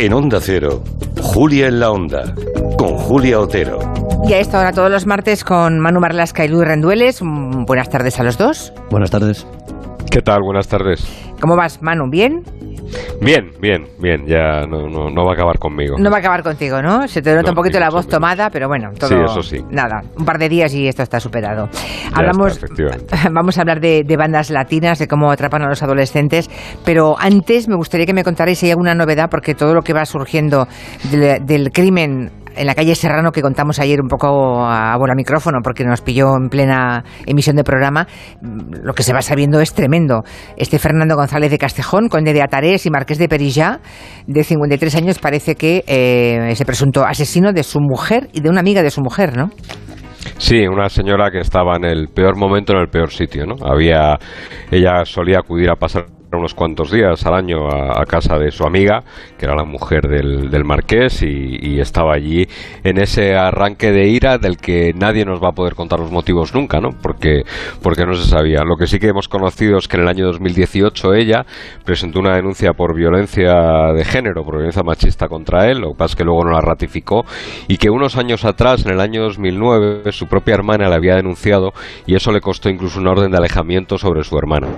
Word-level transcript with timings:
En 0.00 0.14
Onda 0.14 0.38
Cero, 0.40 0.82
Julia 1.20 1.66
en 1.66 1.78
la 1.78 1.90
Onda, 1.90 2.34
con 2.78 2.96
Julia 2.96 3.38
Otero. 3.38 3.78
Y 4.26 4.32
a 4.32 4.38
esta 4.38 4.58
hora 4.58 4.72
todos 4.72 4.90
los 4.90 5.04
martes 5.04 5.44
con 5.44 5.78
Manu 5.78 6.00
Marlasca 6.00 6.42
y 6.42 6.48
Luis 6.48 6.66
Rendueles. 6.66 7.20
Mm, 7.20 7.66
Buenas 7.66 7.90
tardes 7.90 8.18
a 8.18 8.22
los 8.24 8.38
dos. 8.38 8.72
Buenas 8.90 9.10
tardes. 9.10 9.46
¿Qué 10.10 10.22
tal? 10.22 10.40
Buenas 10.42 10.68
tardes. 10.68 11.06
¿Cómo 11.38 11.54
vas, 11.54 11.82
Manu? 11.82 12.08
¿Bien? 12.08 12.42
Bien, 13.20 13.50
bien, 13.60 13.86
bien. 13.98 14.26
Ya 14.26 14.66
no, 14.66 14.88
no, 14.88 15.10
no 15.10 15.24
va 15.24 15.32
a 15.32 15.34
acabar 15.34 15.58
conmigo. 15.58 15.96
No 15.98 16.10
va 16.10 16.16
a 16.16 16.20
acabar 16.20 16.42
contigo, 16.42 16.80
¿no? 16.80 17.06
Se 17.06 17.22
te 17.22 17.30
nota 17.34 17.48
No, 17.48 17.50
un 17.50 17.56
poquito 17.56 17.78
sí, 17.78 17.80
la 17.80 17.90
voz 17.90 18.06
tomada, 18.06 18.50
pero 18.50 18.68
bueno, 18.68 18.90
todo. 18.98 19.08
Sí, 19.08 19.16
eso 19.24 19.42
sí. 19.42 19.58
Nada, 19.70 20.02
un 20.16 20.24
par 20.24 20.38
de 20.38 20.48
días 20.48 20.74
y 20.74 20.88
esto 20.88 21.02
está 21.02 21.20
superado. 21.20 21.68
Ya 21.72 22.16
Hablamos, 22.16 22.62
está, 22.62 23.28
vamos 23.32 23.58
a 23.58 23.60
hablar 23.60 23.80
de, 23.80 24.02
de 24.04 24.16
bandas 24.16 24.50
latinas, 24.50 24.98
de 24.98 25.06
cómo 25.06 25.30
atrapan 25.30 25.62
a 25.62 25.68
los 25.68 25.82
adolescentes, 25.82 26.50
pero 26.84 27.16
antes 27.18 27.68
me 27.68 27.76
gustaría 27.76 28.06
que 28.06 28.14
me 28.14 28.24
contarais 28.24 28.58
si 28.58 28.66
hay 28.66 28.72
alguna 28.72 28.94
novedad, 28.94 29.28
porque 29.30 29.54
todo 29.54 29.74
lo 29.74 29.82
que 29.82 29.92
va 29.92 30.04
surgiendo 30.04 30.66
del 31.10 31.70
crimen 31.72 32.30
en 32.56 32.66
la 32.66 32.74
calle 32.74 32.94
Serrano 32.94 33.32
que 33.32 33.42
contamos 33.42 33.78
ayer 33.78 34.00
un 34.00 34.08
poco 34.08 34.64
a 34.64 34.96
bola 34.96 35.14
micrófono 35.14 35.58
porque 35.62 35.84
nos 35.84 36.00
pilló 36.00 36.36
en 36.36 36.48
plena 36.48 37.04
emisión 37.26 37.56
de 37.56 37.64
programa, 37.64 38.06
mm, 38.40 38.82
lo 38.82 38.92
que 38.94 39.02
se 39.02 39.12
va 39.12 39.22
sabiendo 39.22 39.60
es 39.60 39.74
tremendo. 39.74 40.22
Este 40.56 40.78
Fernando 40.78 41.16
González 41.16 41.50
de 41.50 41.58
Castejón, 41.58 42.08
conde 42.08 42.32
de 42.32 42.42
Atarés 42.42 42.86
y 42.86 42.90
marqués 42.90 43.18
de 43.18 43.28
Perillá, 43.28 43.80
de 44.26 44.44
53 44.44 44.94
años, 44.96 45.18
parece 45.18 45.54
que 45.54 45.84
eh, 45.86 46.48
ese 46.50 46.64
presunto 46.64 47.04
asesino 47.04 47.52
de 47.52 47.62
su 47.62 47.80
mujer 47.80 48.28
y 48.32 48.40
de 48.40 48.48
una 48.48 48.60
amiga 48.60 48.82
de 48.82 48.90
su 48.90 49.00
mujer, 49.00 49.36
¿no? 49.36 49.50
Sí, 50.38 50.66
una 50.66 50.88
señora 50.88 51.30
que 51.30 51.38
estaba 51.38 51.76
en 51.76 51.84
el 51.84 52.08
peor 52.08 52.36
momento, 52.36 52.72
en 52.72 52.80
el 52.80 52.88
peor 52.88 53.10
sitio, 53.10 53.46
¿no? 53.46 53.54
Había, 53.62 54.18
ella 54.70 55.04
solía 55.04 55.38
acudir 55.38 55.70
a 55.70 55.76
pasar 55.76 56.04
unos 56.36 56.54
cuantos 56.54 56.90
días 56.90 57.26
al 57.26 57.34
año 57.34 57.68
a, 57.68 58.04
casa 58.06 58.38
de 58.38 58.50
su 58.50 58.64
amiga, 58.64 59.02
que 59.38 59.46
era 59.46 59.54
la 59.54 59.64
mujer 59.64 60.02
del, 60.08 60.50
del 60.50 60.64
marqués, 60.64 61.22
y, 61.22 61.80
estaba 61.80 62.14
allí 62.14 62.46
en 62.84 62.98
ese 62.98 63.34
arranque 63.36 63.90
de 63.90 64.08
ira 64.08 64.36
del 64.36 64.58
que 64.58 64.92
nadie 64.94 65.24
nos 65.24 65.42
va 65.42 65.48
a 65.48 65.52
poder 65.52 65.74
contar 65.74 65.98
los 65.98 66.10
motivos 66.10 66.54
nunca, 66.54 66.78
¿no? 66.78 66.90
Porque, 66.90 67.42
porque 67.82 68.04
no 68.04 68.14
se 68.14 68.28
sabía. 68.28 68.62
Lo 68.64 68.76
que 68.76 68.86
sí 68.86 68.98
que 68.98 69.08
hemos 69.08 69.28
conocido 69.28 69.78
es 69.78 69.88
que 69.88 69.96
en 69.96 70.02
el 70.02 70.08
año 70.08 70.26
2018 70.26 71.14
ella 71.14 71.46
presentó 71.84 72.20
una 72.20 72.36
denuncia 72.36 72.72
por 72.74 72.94
violencia 72.94 73.92
de 73.96 74.04
género, 74.04 74.44
por 74.44 74.56
violencia 74.56 74.82
machista 74.82 75.26
contra 75.26 75.70
él, 75.70 75.78
lo 75.78 75.92
que 75.92 75.98
pasa 75.98 76.12
es 76.12 76.16
que 76.16 76.24
luego 76.24 76.44
no 76.44 76.50
la 76.50 76.60
ratificó, 76.60 77.24
y 77.66 77.78
que 77.78 77.88
unos 77.88 78.16
años 78.16 78.44
atrás, 78.44 78.84
en 78.84 78.92
el 78.92 79.00
año 79.00 79.22
2009, 79.22 80.12
su 80.12 80.26
propia 80.26 80.54
hermana 80.54 80.88
le 80.88 80.94
había 80.94 81.16
denunciado 81.16 81.72
y 82.06 82.14
eso 82.14 82.30
le 82.30 82.40
costó 82.40 82.68
incluso 82.68 83.00
una 83.00 83.12
orden 83.12 83.30
de 83.30 83.38
alejamiento 83.38 83.96
sobre 83.96 84.22
su 84.22 84.36
hermana. 84.36 84.68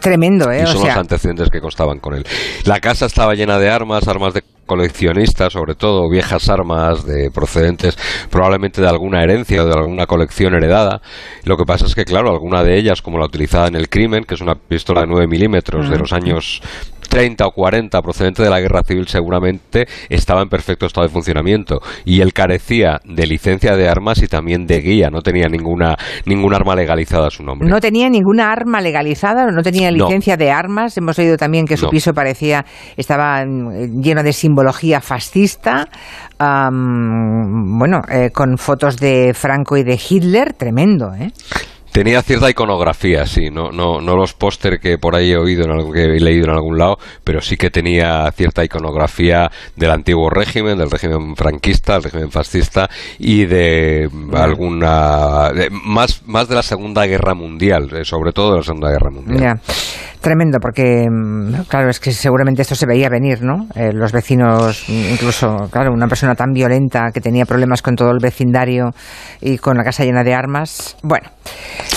Tremendo, 0.00 0.50
¿eh? 0.50 0.60
Y 0.60 0.64
O 0.64 0.66
son 0.66 0.82
sea, 0.82 0.90
los 0.90 0.98
antecedentes 0.98 1.50
que 1.50 1.60
constaban 1.60 1.98
con 1.98 2.14
él. 2.14 2.24
La 2.64 2.80
casa 2.80 3.06
estaba 3.06 3.34
llena 3.34 3.58
de 3.58 3.70
armas, 3.70 4.06
armas 4.08 4.34
de 4.34 4.42
coleccionistas, 4.68 5.54
sobre 5.54 5.74
todo 5.74 6.08
viejas 6.08 6.48
armas 6.48 7.04
de 7.04 7.30
procedentes 7.30 7.98
probablemente 8.30 8.80
de 8.80 8.88
alguna 8.88 9.22
herencia 9.22 9.64
o 9.64 9.66
de 9.66 9.72
alguna 9.72 10.06
colección 10.06 10.54
heredada. 10.54 11.00
Lo 11.44 11.56
que 11.56 11.64
pasa 11.64 11.86
es 11.86 11.94
que, 11.94 12.04
claro, 12.04 12.30
alguna 12.30 12.62
de 12.62 12.78
ellas, 12.78 13.00
como 13.02 13.18
la 13.18 13.24
utilizada 13.24 13.66
en 13.66 13.76
el 13.76 13.88
crimen, 13.88 14.24
que 14.24 14.34
es 14.34 14.40
una 14.40 14.54
pistola 14.54 15.00
de 15.00 15.06
9 15.08 15.26
milímetros 15.26 15.88
de 15.88 15.98
los 15.98 16.12
años 16.12 16.60
30 17.08 17.46
o 17.46 17.50
40 17.52 18.00
procedente 18.02 18.42
de 18.42 18.50
la 18.50 18.60
guerra 18.60 18.82
civil 18.82 19.06
seguramente 19.08 19.86
estaba 20.08 20.42
en 20.42 20.48
perfecto 20.48 20.86
estado 20.86 21.06
de 21.06 21.12
funcionamiento 21.12 21.80
y 22.04 22.20
él 22.20 22.32
carecía 22.32 23.00
de 23.04 23.26
licencia 23.26 23.76
de 23.76 23.88
armas 23.88 24.22
y 24.22 24.28
también 24.28 24.66
de 24.66 24.80
guía, 24.80 25.08
no 25.10 25.20
tenía 25.22 25.48
ninguna 25.48 25.96
ningún 26.26 26.54
arma 26.54 26.74
legalizada 26.74 27.26
a 27.28 27.30
su 27.30 27.42
nombre. 27.42 27.68
no 27.68 27.80
tenía 27.80 28.08
ninguna 28.08 28.50
arma 28.52 28.80
legalizada, 28.80 29.46
no 29.46 29.62
tenía 29.62 29.90
No. 29.90 30.04
licencia 30.06 30.36
de 30.36 30.50
armas. 30.50 30.96
Hemos 30.96 31.18
oído 31.18 31.36
también 31.36 31.64
que 31.66 31.76
su 31.76 31.86
No. 31.86 31.90
piso 31.90 32.12
parecía 32.12 32.64
estaba 32.96 33.44
mm, 33.44 34.00
lleno 34.02 34.22
de 34.22 34.32
simbología 34.32 35.00
fascista, 35.00 35.88
bueno, 36.70 38.00
eh, 38.10 38.30
con 38.32 38.58
fotos 38.58 38.96
de 38.98 39.32
Franco 39.34 39.76
y 39.76 39.82
de 39.82 39.98
Hitler, 40.08 40.52
tremendo, 40.54 41.12
¿eh? 41.14 41.32
Tenía 41.98 42.22
cierta 42.22 42.48
iconografía, 42.48 43.26
sí, 43.26 43.50
no, 43.50 43.72
no, 43.72 44.00
no 44.00 44.14
los 44.14 44.32
póster 44.32 44.78
que 44.78 44.98
por 44.98 45.16
ahí 45.16 45.32
he 45.32 45.36
oído, 45.36 45.64
en 45.64 45.72
algo 45.72 45.90
que 45.90 46.04
he 46.04 46.20
leído 46.20 46.44
en 46.44 46.52
algún 46.52 46.78
lado, 46.78 46.96
pero 47.24 47.40
sí 47.40 47.56
que 47.56 47.70
tenía 47.70 48.30
cierta 48.30 48.64
iconografía 48.64 49.50
del 49.74 49.90
antiguo 49.90 50.30
régimen, 50.30 50.78
del 50.78 50.92
régimen 50.92 51.34
franquista, 51.34 51.94
del 51.94 52.04
régimen 52.04 52.30
fascista 52.30 52.88
y 53.18 53.46
de 53.46 54.08
alguna 54.32 55.50
más 55.86 56.22
más 56.26 56.48
de 56.48 56.54
la 56.54 56.62
Segunda 56.62 57.04
Guerra 57.04 57.34
Mundial, 57.34 57.88
eh, 57.92 58.04
sobre 58.04 58.30
todo 58.30 58.52
de 58.52 58.58
la 58.58 58.62
Segunda 58.62 58.90
Guerra 58.90 59.10
Mundial. 59.10 59.40
Ya. 59.40 59.54
Tremendo, 60.20 60.58
porque, 60.60 61.06
mm, 61.08 61.62
claro, 61.68 61.90
es 61.90 62.00
que 62.00 62.10
seguramente 62.12 62.62
esto 62.62 62.74
se 62.74 62.86
veía 62.86 63.08
venir, 63.08 63.42
¿no? 63.42 63.68
Eh, 63.76 63.92
los 63.92 64.10
vecinos, 64.10 64.84
mm, 64.88 65.12
incluso, 65.12 65.68
claro, 65.70 65.92
una 65.92 66.08
persona 66.08 66.34
tan 66.34 66.52
violenta 66.52 67.10
que 67.14 67.20
tenía 67.20 67.44
problemas 67.44 67.82
con 67.82 67.94
todo 67.94 68.10
el 68.10 68.18
vecindario 68.20 68.90
y 69.40 69.58
con 69.58 69.76
la 69.76 69.84
casa 69.84 70.04
llena 70.04 70.24
de 70.24 70.34
armas. 70.34 70.96
Bueno, 71.02 71.30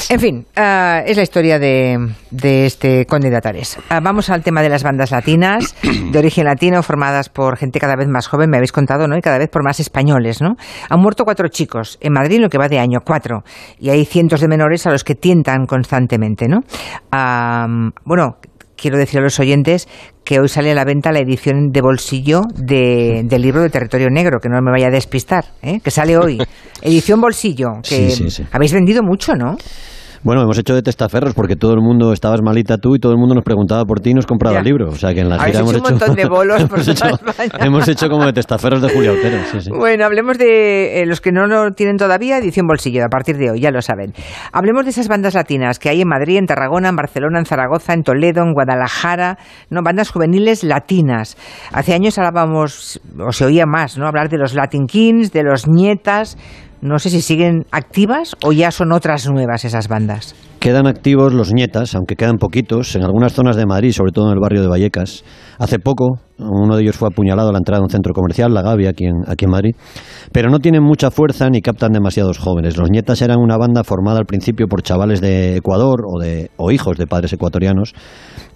en 0.09 0.19
fin, 0.19 0.45
ah, 0.55 1.01
es 1.05 1.17
la 1.17 1.23
historia 1.23 1.57
de, 1.57 1.97
de 2.31 2.65
este 2.65 3.05
conde 3.05 3.29
de 3.29 3.37
Atares. 3.37 3.77
Ah, 3.89 3.99
vamos 4.01 4.29
al 4.29 4.43
tema 4.43 4.61
de 4.61 4.69
las 4.69 4.83
bandas 4.83 5.11
latinas, 5.11 5.75
de 5.83 6.19
origen 6.19 6.45
latino, 6.45 6.83
formadas 6.83 7.29
por 7.29 7.57
gente 7.57 7.79
cada 7.79 7.95
vez 7.95 8.07
más 8.07 8.27
joven, 8.27 8.49
me 8.49 8.57
habéis 8.57 8.71
contado, 8.71 9.07
¿no? 9.07 9.17
Y 9.17 9.21
cada 9.21 9.37
vez 9.37 9.49
por 9.49 9.63
más 9.63 9.79
españoles, 9.79 10.41
¿no? 10.41 10.55
Han 10.89 10.99
muerto 10.99 11.23
cuatro 11.23 11.47
chicos 11.47 11.97
en 12.01 12.13
Madrid 12.13 12.39
lo 12.39 12.49
que 12.49 12.57
va 12.57 12.67
de 12.67 12.79
año, 12.79 12.99
cuatro. 13.05 13.43
Y 13.79 13.89
hay 13.89 14.05
cientos 14.05 14.41
de 14.41 14.47
menores 14.47 14.85
a 14.85 14.91
los 14.91 15.03
que 15.03 15.15
tientan 15.15 15.65
constantemente, 15.65 16.47
¿no? 16.47 16.59
Bueno, 18.05 18.37
quiero 18.81 18.97
decir 18.97 19.19
a 19.19 19.23
los 19.23 19.39
oyentes 19.39 19.87
que 20.23 20.39
hoy 20.39 20.47
sale 20.49 20.71
a 20.71 20.75
la 20.75 20.83
venta 20.85 21.11
la 21.11 21.19
edición 21.19 21.71
de 21.71 21.81
bolsillo 21.81 22.41
de- 22.55 23.21
del 23.25 23.41
libro 23.41 23.61
de 23.61 23.69
Territorio 23.69 24.07
Negro, 24.09 24.39
que 24.41 24.49
no 24.49 24.61
me 24.61 24.71
vaya 24.71 24.87
a 24.87 24.91
despistar, 24.91 25.45
¿eh? 25.61 25.79
que 25.83 25.91
sale 25.91 26.17
hoy. 26.17 26.37
edición 26.81 27.21
bolsillo, 27.21 27.75
que 27.83 28.09
Sí, 28.09 28.11
sí, 28.11 28.29
sí. 28.31 28.43
habéis 28.51 28.73
vendido 28.73 29.03
mucho, 29.03 29.35
¿no? 29.35 29.55
Bueno, 30.23 30.43
hemos 30.43 30.57
hecho 30.59 30.75
de 30.75 30.83
testaferros 30.83 31.33
porque 31.33 31.55
todo 31.55 31.73
el 31.73 31.81
mundo 31.81 32.13
estabas 32.13 32.41
malita 32.43 32.77
tú 32.77 32.95
y 32.95 32.99
todo 32.99 33.11
el 33.11 33.17
mundo 33.17 33.33
nos 33.33 33.43
preguntaba 33.43 33.85
por 33.85 34.01
ti 34.01 34.11
y 34.11 34.13
nos 34.13 34.27
compraba 34.27 34.59
el 34.59 34.63
libro. 34.63 34.89
O 34.89 34.95
sea 34.95 35.15
que 35.15 35.21
en 35.21 35.29
la 35.29 35.39
gira 35.43 35.61
hemos 35.61 35.73
hecho 35.73 35.83
un 35.83 35.99
montón 35.99 36.15
de 36.15 36.25
bolos 36.29 36.63
por 36.65 36.79
hemos, 36.79 36.87
hecho, 36.87 37.05
hemos 37.59 37.87
hecho 37.87 38.07
como 38.07 38.25
de 38.25 38.33
testaferros 38.33 38.83
de 38.83 38.89
Julia 38.89 39.13
Otero. 39.13 39.37
Sí, 39.51 39.61
sí. 39.61 39.69
Bueno, 39.71 40.05
hablemos 40.05 40.37
de 40.37 41.01
eh, 41.01 41.05
los 41.07 41.21
que 41.21 41.31
no 41.31 41.47
lo 41.47 41.71
tienen 41.71 41.97
todavía, 41.97 42.37
edición 42.37 42.67
bolsillo, 42.67 43.03
a 43.03 43.09
partir 43.09 43.37
de 43.37 43.49
hoy, 43.49 43.61
ya 43.61 43.71
lo 43.71 43.81
saben. 43.81 44.13
Hablemos 44.51 44.83
de 44.83 44.91
esas 44.91 45.07
bandas 45.07 45.33
latinas 45.33 45.79
que 45.79 45.89
hay 45.89 46.01
en 46.01 46.07
Madrid, 46.07 46.37
en 46.37 46.45
Tarragona, 46.45 46.89
en 46.89 46.95
Barcelona, 46.95 47.39
en 47.39 47.45
Zaragoza, 47.45 47.93
en 47.93 48.03
Toledo, 48.03 48.43
en 48.43 48.53
Guadalajara, 48.53 49.39
no 49.71 49.81
bandas 49.83 50.11
juveniles 50.11 50.63
latinas. 50.63 51.35
Hace 51.73 51.95
años 51.95 52.19
hablábamos, 52.19 53.01
o 53.19 53.31
se 53.31 53.45
oía 53.45 53.65
más, 53.65 53.97
¿no? 53.97 54.07
Hablar 54.07 54.29
de 54.29 54.37
los 54.37 54.53
Latin 54.53 54.85
Kings, 54.85 55.31
de 55.31 55.41
los 55.43 55.67
Nietas. 55.67 56.37
No 56.81 56.97
sé 56.97 57.11
si 57.11 57.21
siguen 57.21 57.65
activas 57.71 58.35
o 58.43 58.51
ya 58.51 58.71
son 58.71 58.91
otras 58.91 59.29
nuevas 59.29 59.65
esas 59.65 59.87
bandas. 59.87 60.35
Quedan 60.61 60.85
activos 60.85 61.33
los 61.33 61.51
nietas, 61.51 61.95
aunque 61.95 62.15
quedan 62.15 62.37
poquitos, 62.37 62.95
en 62.95 63.03
algunas 63.03 63.33
zonas 63.33 63.55
de 63.55 63.65
Madrid, 63.65 63.93
sobre 63.93 64.11
todo 64.11 64.27
en 64.27 64.33
el 64.33 64.39
barrio 64.39 64.61
de 64.61 64.67
Vallecas. 64.67 65.23
Hace 65.57 65.79
poco, 65.79 66.19
uno 66.37 66.75
de 66.75 66.83
ellos 66.83 66.95
fue 66.95 67.07
apuñalado 67.07 67.49
a 67.49 67.51
la 67.51 67.57
entrada 67.57 67.79
de 67.79 67.85
un 67.85 67.89
centro 67.89 68.13
comercial, 68.13 68.53
La 68.53 68.61
Gavia, 68.61 68.91
aquí 68.91 69.05
en, 69.05 69.23
aquí 69.25 69.45
en 69.45 69.51
Madrid. 69.51 69.71
Pero 70.31 70.51
no 70.51 70.59
tienen 70.59 70.83
mucha 70.83 71.09
fuerza 71.09 71.49
ni 71.49 71.61
captan 71.61 71.93
demasiados 71.93 72.37
jóvenes. 72.37 72.77
Los 72.77 72.91
nietas 72.91 73.23
eran 73.23 73.39
una 73.39 73.57
banda 73.57 73.83
formada 73.83 74.19
al 74.19 74.27
principio 74.27 74.67
por 74.67 74.83
chavales 74.83 75.19
de 75.19 75.55
Ecuador 75.55 76.01
o, 76.05 76.21
de, 76.21 76.51
o 76.57 76.69
hijos 76.69 76.95
de 76.95 77.07
padres 77.07 77.33
ecuatorianos. 77.33 77.95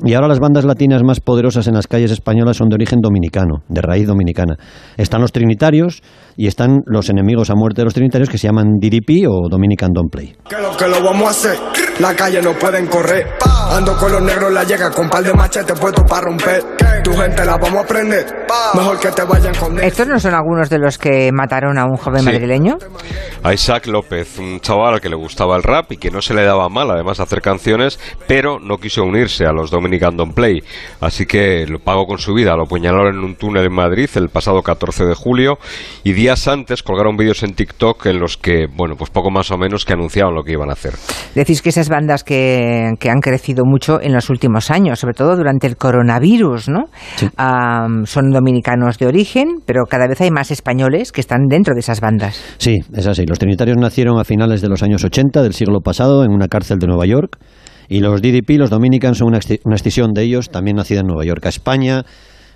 Y 0.04 0.14
ahora 0.14 0.28
las 0.28 0.40
bandas 0.40 0.64
latinas 0.64 1.02
más 1.04 1.22
poderosas 1.22 1.66
en 1.68 1.74
las 1.74 1.88
calles 1.88 2.12
españolas 2.12 2.58
son 2.58 2.70
de 2.70 2.76
origen 2.76 3.00
dominicano, 3.02 3.64
de 3.68 3.82
raíz 3.82 4.06
dominicana. 4.06 4.58
Están 4.98 5.22
los 5.22 5.32
trinitarios 5.32 6.04
y 6.38 6.46
están 6.46 6.82
los 6.86 7.10
enemigos 7.10 7.50
a 7.50 7.56
muerte 7.56 7.82
de 7.82 7.86
los 7.86 7.96
trinitarios 7.96 8.30
que 8.30 8.38
se 8.38 8.48
llaman 8.48 8.74
DDP 8.80 9.28
o 9.28 9.50
Dominican 9.50 9.92
Don't 9.92 10.12
Play. 10.12 10.36
Que 10.48 10.62
lo 10.62 10.78
que 10.78 10.88
lo 10.88 11.04
vamos 11.04 11.28
a 11.28 11.32
hacer, 11.32 11.58
la 12.00 12.16
calle 12.16 12.42
no 12.42 12.54
pueden 12.54 12.88
correr. 12.88 13.28
Ando 13.72 13.98
con 13.98 14.12
los 14.12 14.22
negros, 14.22 14.52
la 14.54 14.64
llega 14.64 14.92
con 14.92 15.10
par 15.10 15.24
de 15.24 15.34
machetes 15.34 15.78
puestos 15.80 16.04
para 16.08 16.22
romper. 16.22 16.64
Tu 17.04 17.14
gente 17.16 17.46
la 17.46 17.58
vamos 17.58 17.84
a 17.84 17.88
prender, 17.88 18.26
mejor 18.74 19.00
que 19.00 19.12
te 19.12 19.24
vayan 19.24 19.54
con 19.56 19.80
¿Estos 19.80 20.08
no 20.08 20.20
son 20.20 20.34
algunos 20.34 20.70
de 20.70 20.80
los 20.80 20.98
que 20.98 21.32
mataron 21.32 21.78
a 21.78 21.86
un 21.86 21.98
joven 21.98 22.22
Sí. 22.22 22.26
madrileño? 22.26 22.78
A 23.44 23.54
Isaac 23.54 23.86
López, 23.88 24.40
un 24.40 24.60
chaval 24.60 24.96
al 24.96 25.02
que 25.02 25.10
le 25.10 25.16
gustaba 25.16 25.56
el 25.56 25.62
rap 25.64 25.92
y 25.92 25.98
que 25.98 26.10
no 26.10 26.22
se 26.22 26.34
le 26.34 26.44
daba 26.44 26.68
mal 26.70 26.90
además 26.90 27.20
hacer 27.20 27.42
canciones, 27.42 28.00
pero 28.28 28.60
no 28.60 28.78
quiso 28.78 29.04
unirse 29.04 29.46
a 29.46 29.52
los 29.52 29.70
Dominican 29.70 30.18
Don't 30.18 30.34
Play. 30.34 30.64
Así 31.00 31.26
que 31.28 31.66
lo 31.68 31.78
pagó 31.80 32.06
con 32.08 32.18
su 32.18 32.34
vida, 32.34 32.56
lo 32.56 32.64
apuñalaron 32.64 33.16
en 33.16 33.24
un 33.24 33.36
túnel 33.36 33.66
en 33.66 33.74
Madrid 33.74 34.10
el 34.16 34.30
pasado 34.30 34.62
14 34.64 35.06
de 35.06 35.14
julio 35.14 35.60
y 36.04 36.14
días 36.14 36.48
antes 36.48 36.82
colgaron 36.82 37.18
vídeos 37.18 37.44
en 37.44 37.54
TikTok 37.54 38.04
en 38.08 38.20
los 38.20 38.38
que, 38.38 38.66
bueno, 38.72 38.96
pues 38.96 39.12
poco 39.12 39.30
más 39.30 39.52
o 39.52 39.58
menos 39.58 39.86
que 39.86 39.94
anunciaban 39.94 40.34
lo 40.34 40.44
que 40.44 40.54
iban 40.54 40.70
a 40.70 40.74
hacer. 40.74 40.94
Decís 41.36 41.62
que 41.62 41.72
bandas 41.90 42.24
que, 42.24 42.92
que 43.00 43.10
han 43.10 43.20
crecido 43.20 43.64
mucho 43.66 44.02
en 44.02 44.14
los 44.14 44.30
últimos 44.30 44.72
años, 44.72 45.00
sobre 45.00 45.14
todo 45.14 45.36
durante 45.36 45.68
el 45.68 45.78
coronavirus, 45.78 46.70
¿no? 46.70 46.86
Son 48.06 48.32
dominicanos 48.32 48.98
de 48.98 49.08
origen, 49.08 49.62
pero 49.66 49.86
cada 49.86 50.08
vez 50.08 50.22
hay 50.22 50.32
más 50.32 50.52
españoles 50.52 51.12
que 51.12 51.22
están 51.22 51.48
dentro 51.48 51.74
de 51.74 51.80
esas 51.80 52.02
bandas. 52.02 52.42
Sí, 52.58 52.78
es 52.94 53.08
así. 53.08 53.26
Los 53.26 53.40
trinitarios 53.40 53.78
nacieron 53.78 54.20
a 54.20 54.24
finales 54.24 54.62
de 54.62 54.70
los 54.70 54.84
años 54.84 55.04
80 55.04 55.42
del 55.42 55.54
siglo 55.54 55.82
pasado 55.82 56.24
en 56.24 56.32
una 56.32 56.48
cárcel 56.48 56.80
de 56.80 56.88
Nueva 56.88 57.06
York 57.06 57.38
y 57.88 58.00
los 58.00 58.22
DDP, 58.22 58.58
los 58.58 58.70
Dominicans, 58.70 59.18
son 59.18 59.30
una, 59.30 59.40
una 59.64 59.76
escisión 59.76 60.14
de 60.14 60.24
ellos, 60.24 60.50
también 60.50 60.78
nacida 60.78 61.02
en 61.02 61.08
Nueva 61.08 61.24
York. 61.24 61.46
A 61.46 61.50
España 61.50 62.04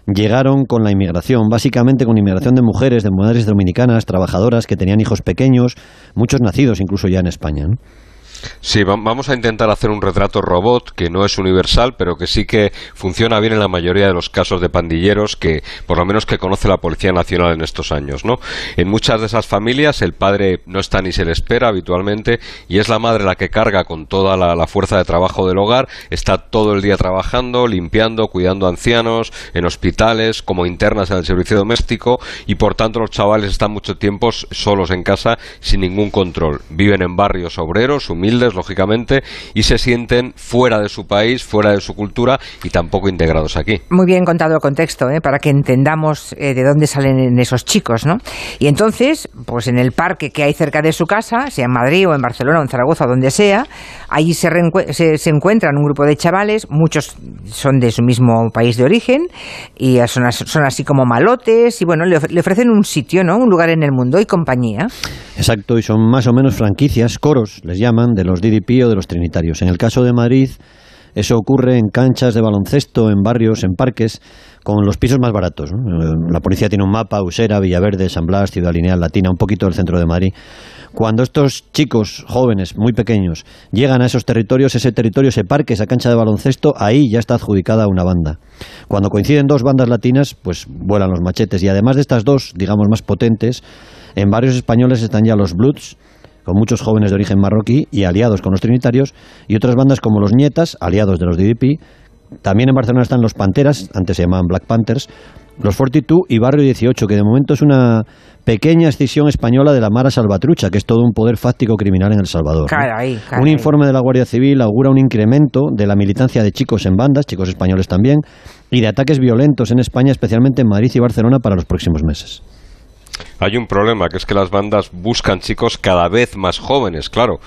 llegaron 0.07 0.65
con 0.65 0.83
la 0.83 0.91
inmigración, 0.91 1.49
básicamente 1.49 2.05
con 2.05 2.17
inmigración 2.17 2.55
de 2.55 2.61
mujeres, 2.61 3.03
de 3.03 3.11
madres 3.11 3.45
dominicanas, 3.45 4.05
trabajadoras 4.05 4.65
que 4.65 4.75
tenían 4.75 4.99
hijos 4.99 5.21
pequeños, 5.21 5.75
muchos 6.15 6.41
nacidos 6.41 6.79
incluso 6.81 7.07
ya 7.07 7.19
en 7.19 7.27
España. 7.27 7.65
¿no? 7.67 7.75
Sí, 8.61 8.83
vamos 8.83 9.29
a 9.29 9.35
intentar 9.35 9.69
hacer 9.69 9.89
un 9.89 10.01
retrato 10.01 10.41
robot 10.41 10.91
que 10.91 11.09
no 11.09 11.25
es 11.25 11.37
universal, 11.37 11.95
pero 11.97 12.15
que 12.15 12.27
sí 12.27 12.45
que 12.45 12.71
funciona 12.93 13.39
bien 13.39 13.53
en 13.53 13.59
la 13.59 13.67
mayoría 13.67 14.07
de 14.07 14.13
los 14.13 14.29
casos 14.29 14.61
de 14.61 14.69
pandilleros 14.69 15.35
que, 15.35 15.63
por 15.85 15.97
lo 15.97 16.05
menos, 16.05 16.25
que 16.25 16.37
conoce 16.37 16.67
la 16.67 16.77
Policía 16.77 17.11
Nacional 17.11 17.53
en 17.53 17.61
estos 17.61 17.91
años, 17.91 18.25
¿no? 18.25 18.39
En 18.77 18.87
muchas 18.87 19.19
de 19.19 19.27
esas 19.27 19.45
familias 19.45 20.01
el 20.01 20.13
padre 20.13 20.61
no 20.65 20.79
está 20.79 21.01
ni 21.01 21.11
se 21.11 21.25
le 21.25 21.31
espera 21.31 21.67
habitualmente 21.69 22.39
y 22.67 22.79
es 22.79 22.89
la 22.89 22.99
madre 22.99 23.23
la 23.23 23.35
que 23.35 23.49
carga 23.49 23.83
con 23.83 24.07
toda 24.07 24.37
la, 24.37 24.55
la 24.55 24.67
fuerza 24.67 24.97
de 24.97 25.05
trabajo 25.05 25.47
del 25.47 25.57
hogar, 25.57 25.87
está 26.09 26.37
todo 26.37 26.73
el 26.73 26.81
día 26.81 26.97
trabajando, 26.97 27.67
limpiando, 27.67 28.27
cuidando 28.27 28.67
ancianos, 28.67 29.31
en 29.53 29.65
hospitales, 29.65 30.41
como 30.41 30.65
internas 30.65 31.11
en 31.11 31.17
el 31.17 31.25
servicio 31.25 31.57
doméstico 31.57 32.19
y, 32.45 32.55
por 32.55 32.75
tanto, 32.75 32.99
los 32.99 33.09
chavales 33.09 33.51
están 33.51 33.71
mucho 33.71 33.97
tiempo 33.97 34.31
solos 34.31 34.91
en 34.91 35.03
casa 35.03 35.37
sin 35.59 35.81
ningún 35.81 36.11
control. 36.11 36.61
Viven 36.69 37.01
en 37.01 37.15
barrios 37.15 37.57
obreros, 37.57 38.09
humildes, 38.09 38.28
lógicamente, 38.37 39.23
y 39.53 39.63
se 39.63 39.77
sienten 39.77 40.33
fuera 40.35 40.79
de 40.79 40.89
su 40.89 41.07
país, 41.07 41.43
fuera 41.43 41.71
de 41.71 41.81
su 41.81 41.93
cultura 41.93 42.39
y 42.63 42.69
tampoco 42.69 43.09
integrados 43.09 43.57
aquí. 43.57 43.81
Muy 43.89 44.05
bien 44.05 44.25
contado 44.25 44.55
el 44.55 44.59
contexto, 44.59 45.09
¿eh? 45.09 45.21
para 45.21 45.39
que 45.39 45.49
entendamos 45.49 46.33
eh, 46.37 46.53
de 46.53 46.63
dónde 46.63 46.87
salen 46.87 47.37
esos 47.39 47.65
chicos, 47.65 48.05
¿no? 48.05 48.17
Y 48.59 48.67
entonces, 48.67 49.29
pues 49.45 49.67
en 49.67 49.77
el 49.77 49.91
parque 49.91 50.29
que 50.29 50.43
hay 50.43 50.53
cerca 50.53 50.81
de 50.81 50.91
su 50.91 51.05
casa, 51.05 51.49
sea 51.49 51.65
en 51.65 51.71
Madrid 51.71 52.07
o 52.07 52.13
en 52.13 52.21
Barcelona 52.21 52.59
o 52.59 52.61
en 52.61 52.67
Zaragoza 52.67 53.05
o 53.05 53.07
donde 53.07 53.31
sea, 53.31 53.65
allí 54.09 54.33
se, 54.33 54.49
se, 54.93 55.29
encuentran 55.29 55.75
un 55.77 55.83
grupo 55.83 56.05
de 56.05 56.15
chavales, 56.15 56.67
muchos 56.69 57.15
son 57.45 57.79
de 57.79 57.91
su 57.91 58.03
mismo 58.03 58.49
país 58.53 58.77
de 58.77 58.83
origen 58.83 59.27
y 59.77 59.99
son, 60.07 60.31
son 60.31 60.65
así 60.65 60.83
como 60.83 61.05
malotes 61.05 61.81
y 61.81 61.85
bueno, 61.85 62.05
le, 62.05 62.19
le 62.19 62.39
ofrecen 62.39 62.69
un 62.69 62.83
sitio, 62.83 63.23
¿no? 63.23 63.37
Un 63.37 63.49
lugar 63.49 63.69
en 63.69 63.83
el 63.83 63.91
mundo 63.91 64.19
y 64.19 64.25
compañía. 64.25 64.87
Exacto, 65.37 65.77
y 65.77 65.81
son 65.81 66.01
más 66.09 66.27
o 66.27 66.33
menos 66.33 66.55
franquicias, 66.55 67.17
coros 67.17 67.61
les 67.63 67.79
llaman, 67.79 68.13
de 68.19 68.25
los 68.25 68.41
DDP 68.41 68.83
o 68.83 68.89
de 68.89 68.95
los 68.95 69.07
trinitarios. 69.07 69.61
En 69.61 69.69
el 69.69 69.77
caso 69.77 70.03
de 70.03 70.11
Madrid, 70.11 70.49
eso 71.15 71.37
ocurre 71.37 71.77
en 71.77 71.87
canchas 71.87 72.33
de 72.33 72.41
baloncesto, 72.41 73.09
en 73.09 73.21
barrios, 73.23 73.63
en 73.63 73.75
parques, 73.75 74.21
con 74.63 74.85
los 74.85 74.97
pisos 74.97 75.19
más 75.19 75.31
baratos. 75.31 75.71
La 76.29 76.41
policía 76.41 76.67
tiene 76.67 76.83
un 76.83 76.91
mapa, 76.91 77.23
Usera, 77.23 77.59
Villaverde, 77.61 78.09
San 78.09 78.25
Blas, 78.25 78.51
Ciudad 78.51 78.73
Lineal, 78.73 78.99
Latina, 78.99 79.29
un 79.29 79.37
poquito 79.37 79.65
del 79.65 79.73
centro 79.73 79.97
de 79.97 80.05
Madrid. 80.05 80.33
Cuando 80.93 81.23
estos 81.23 81.71
chicos 81.71 82.25
jóvenes, 82.27 82.75
muy 82.77 82.91
pequeños, 82.91 83.45
llegan 83.71 84.01
a 84.01 84.07
esos 84.07 84.25
territorios, 84.25 84.75
ese 84.75 84.91
territorio, 84.91 85.29
ese 85.29 85.45
parque, 85.45 85.75
esa 85.75 85.85
cancha 85.85 86.09
de 86.09 86.15
baloncesto, 86.15 86.73
ahí 86.75 87.09
ya 87.09 87.19
está 87.19 87.35
adjudicada 87.35 87.87
una 87.87 88.03
banda. 88.03 88.39
Cuando 88.87 89.09
coinciden 89.09 89.47
dos 89.47 89.63
bandas 89.63 89.87
latinas, 89.87 90.35
pues 90.35 90.65
vuelan 90.67 91.09
los 91.09 91.21
machetes. 91.21 91.63
Y 91.63 91.69
además 91.69 91.95
de 91.95 92.01
estas 92.01 92.25
dos, 92.25 92.51
digamos, 92.55 92.87
más 92.89 93.01
potentes, 93.01 93.63
en 94.15 94.29
barrios 94.29 94.55
españoles 94.55 95.01
están 95.01 95.23
ya 95.23 95.35
los 95.35 95.53
Bloods, 95.53 95.97
con 96.43 96.55
muchos 96.57 96.81
jóvenes 96.81 97.11
de 97.11 97.15
origen 97.15 97.39
marroquí 97.39 97.87
y 97.91 98.03
aliados 98.03 98.41
con 98.41 98.51
los 98.51 98.61
trinitarios, 98.61 99.13
y 99.47 99.55
otras 99.55 99.75
bandas 99.75 100.01
como 100.01 100.19
los 100.19 100.33
Nietas, 100.33 100.77
aliados 100.79 101.19
de 101.19 101.25
los 101.25 101.37
DDP. 101.37 101.79
También 102.41 102.69
en 102.69 102.75
Barcelona 102.75 103.03
están 103.03 103.21
los 103.21 103.33
Panteras, 103.33 103.89
antes 103.93 104.17
se 104.17 104.23
llamaban 104.23 104.45
Black 104.47 104.65
Panthers, 104.65 105.09
los 105.61 105.75
42 105.75 106.21
y 106.29 106.39
Barrio 106.39 106.63
18, 106.63 107.05
que 107.07 107.15
de 107.15 107.23
momento 107.23 107.53
es 107.53 107.61
una 107.61 108.03
pequeña 108.45 108.87
escisión 108.87 109.27
española 109.27 109.73
de 109.73 109.81
la 109.81 109.89
Mara 109.89 110.09
Salvatrucha, 110.09 110.69
que 110.69 110.77
es 110.77 110.85
todo 110.85 111.03
un 111.03 111.11
poder 111.11 111.37
fáctico 111.37 111.75
criminal 111.75 112.13
en 112.13 112.19
El 112.19 112.27
Salvador. 112.27 112.69
Un 113.39 113.47
informe 113.47 113.85
de 113.85 113.93
la 113.93 113.99
Guardia 113.99 114.25
Civil 114.25 114.61
augura 114.61 114.89
un 114.89 114.97
incremento 114.97 115.67
de 115.75 115.85
la 115.85 115.95
militancia 115.95 116.43
de 116.43 116.51
chicos 116.51 116.85
en 116.85 116.95
bandas, 116.95 117.25
chicos 117.25 117.49
españoles 117.49 117.87
también, 117.87 118.19
y 118.71 118.79
de 118.81 118.87
ataques 118.87 119.19
violentos 119.19 119.71
en 119.71 119.79
España, 119.79 120.11
especialmente 120.11 120.61
en 120.61 120.69
Madrid 120.69 120.91
y 120.93 120.99
Barcelona, 120.99 121.39
para 121.39 121.55
los 121.55 121.65
próximos 121.65 122.03
meses 122.03 122.41
hay 123.39 123.57
un 123.57 123.67
problema, 123.67 124.09
que 124.09 124.17
es 124.17 124.25
que 124.25 124.33
las 124.33 124.49
bandas 124.49 124.89
buscan 124.91 125.39
chicos 125.39 125.77
cada 125.77 126.07
vez 126.07 126.35
más 126.35 126.59
jóvenes, 126.59 127.09
claro, 127.09 127.39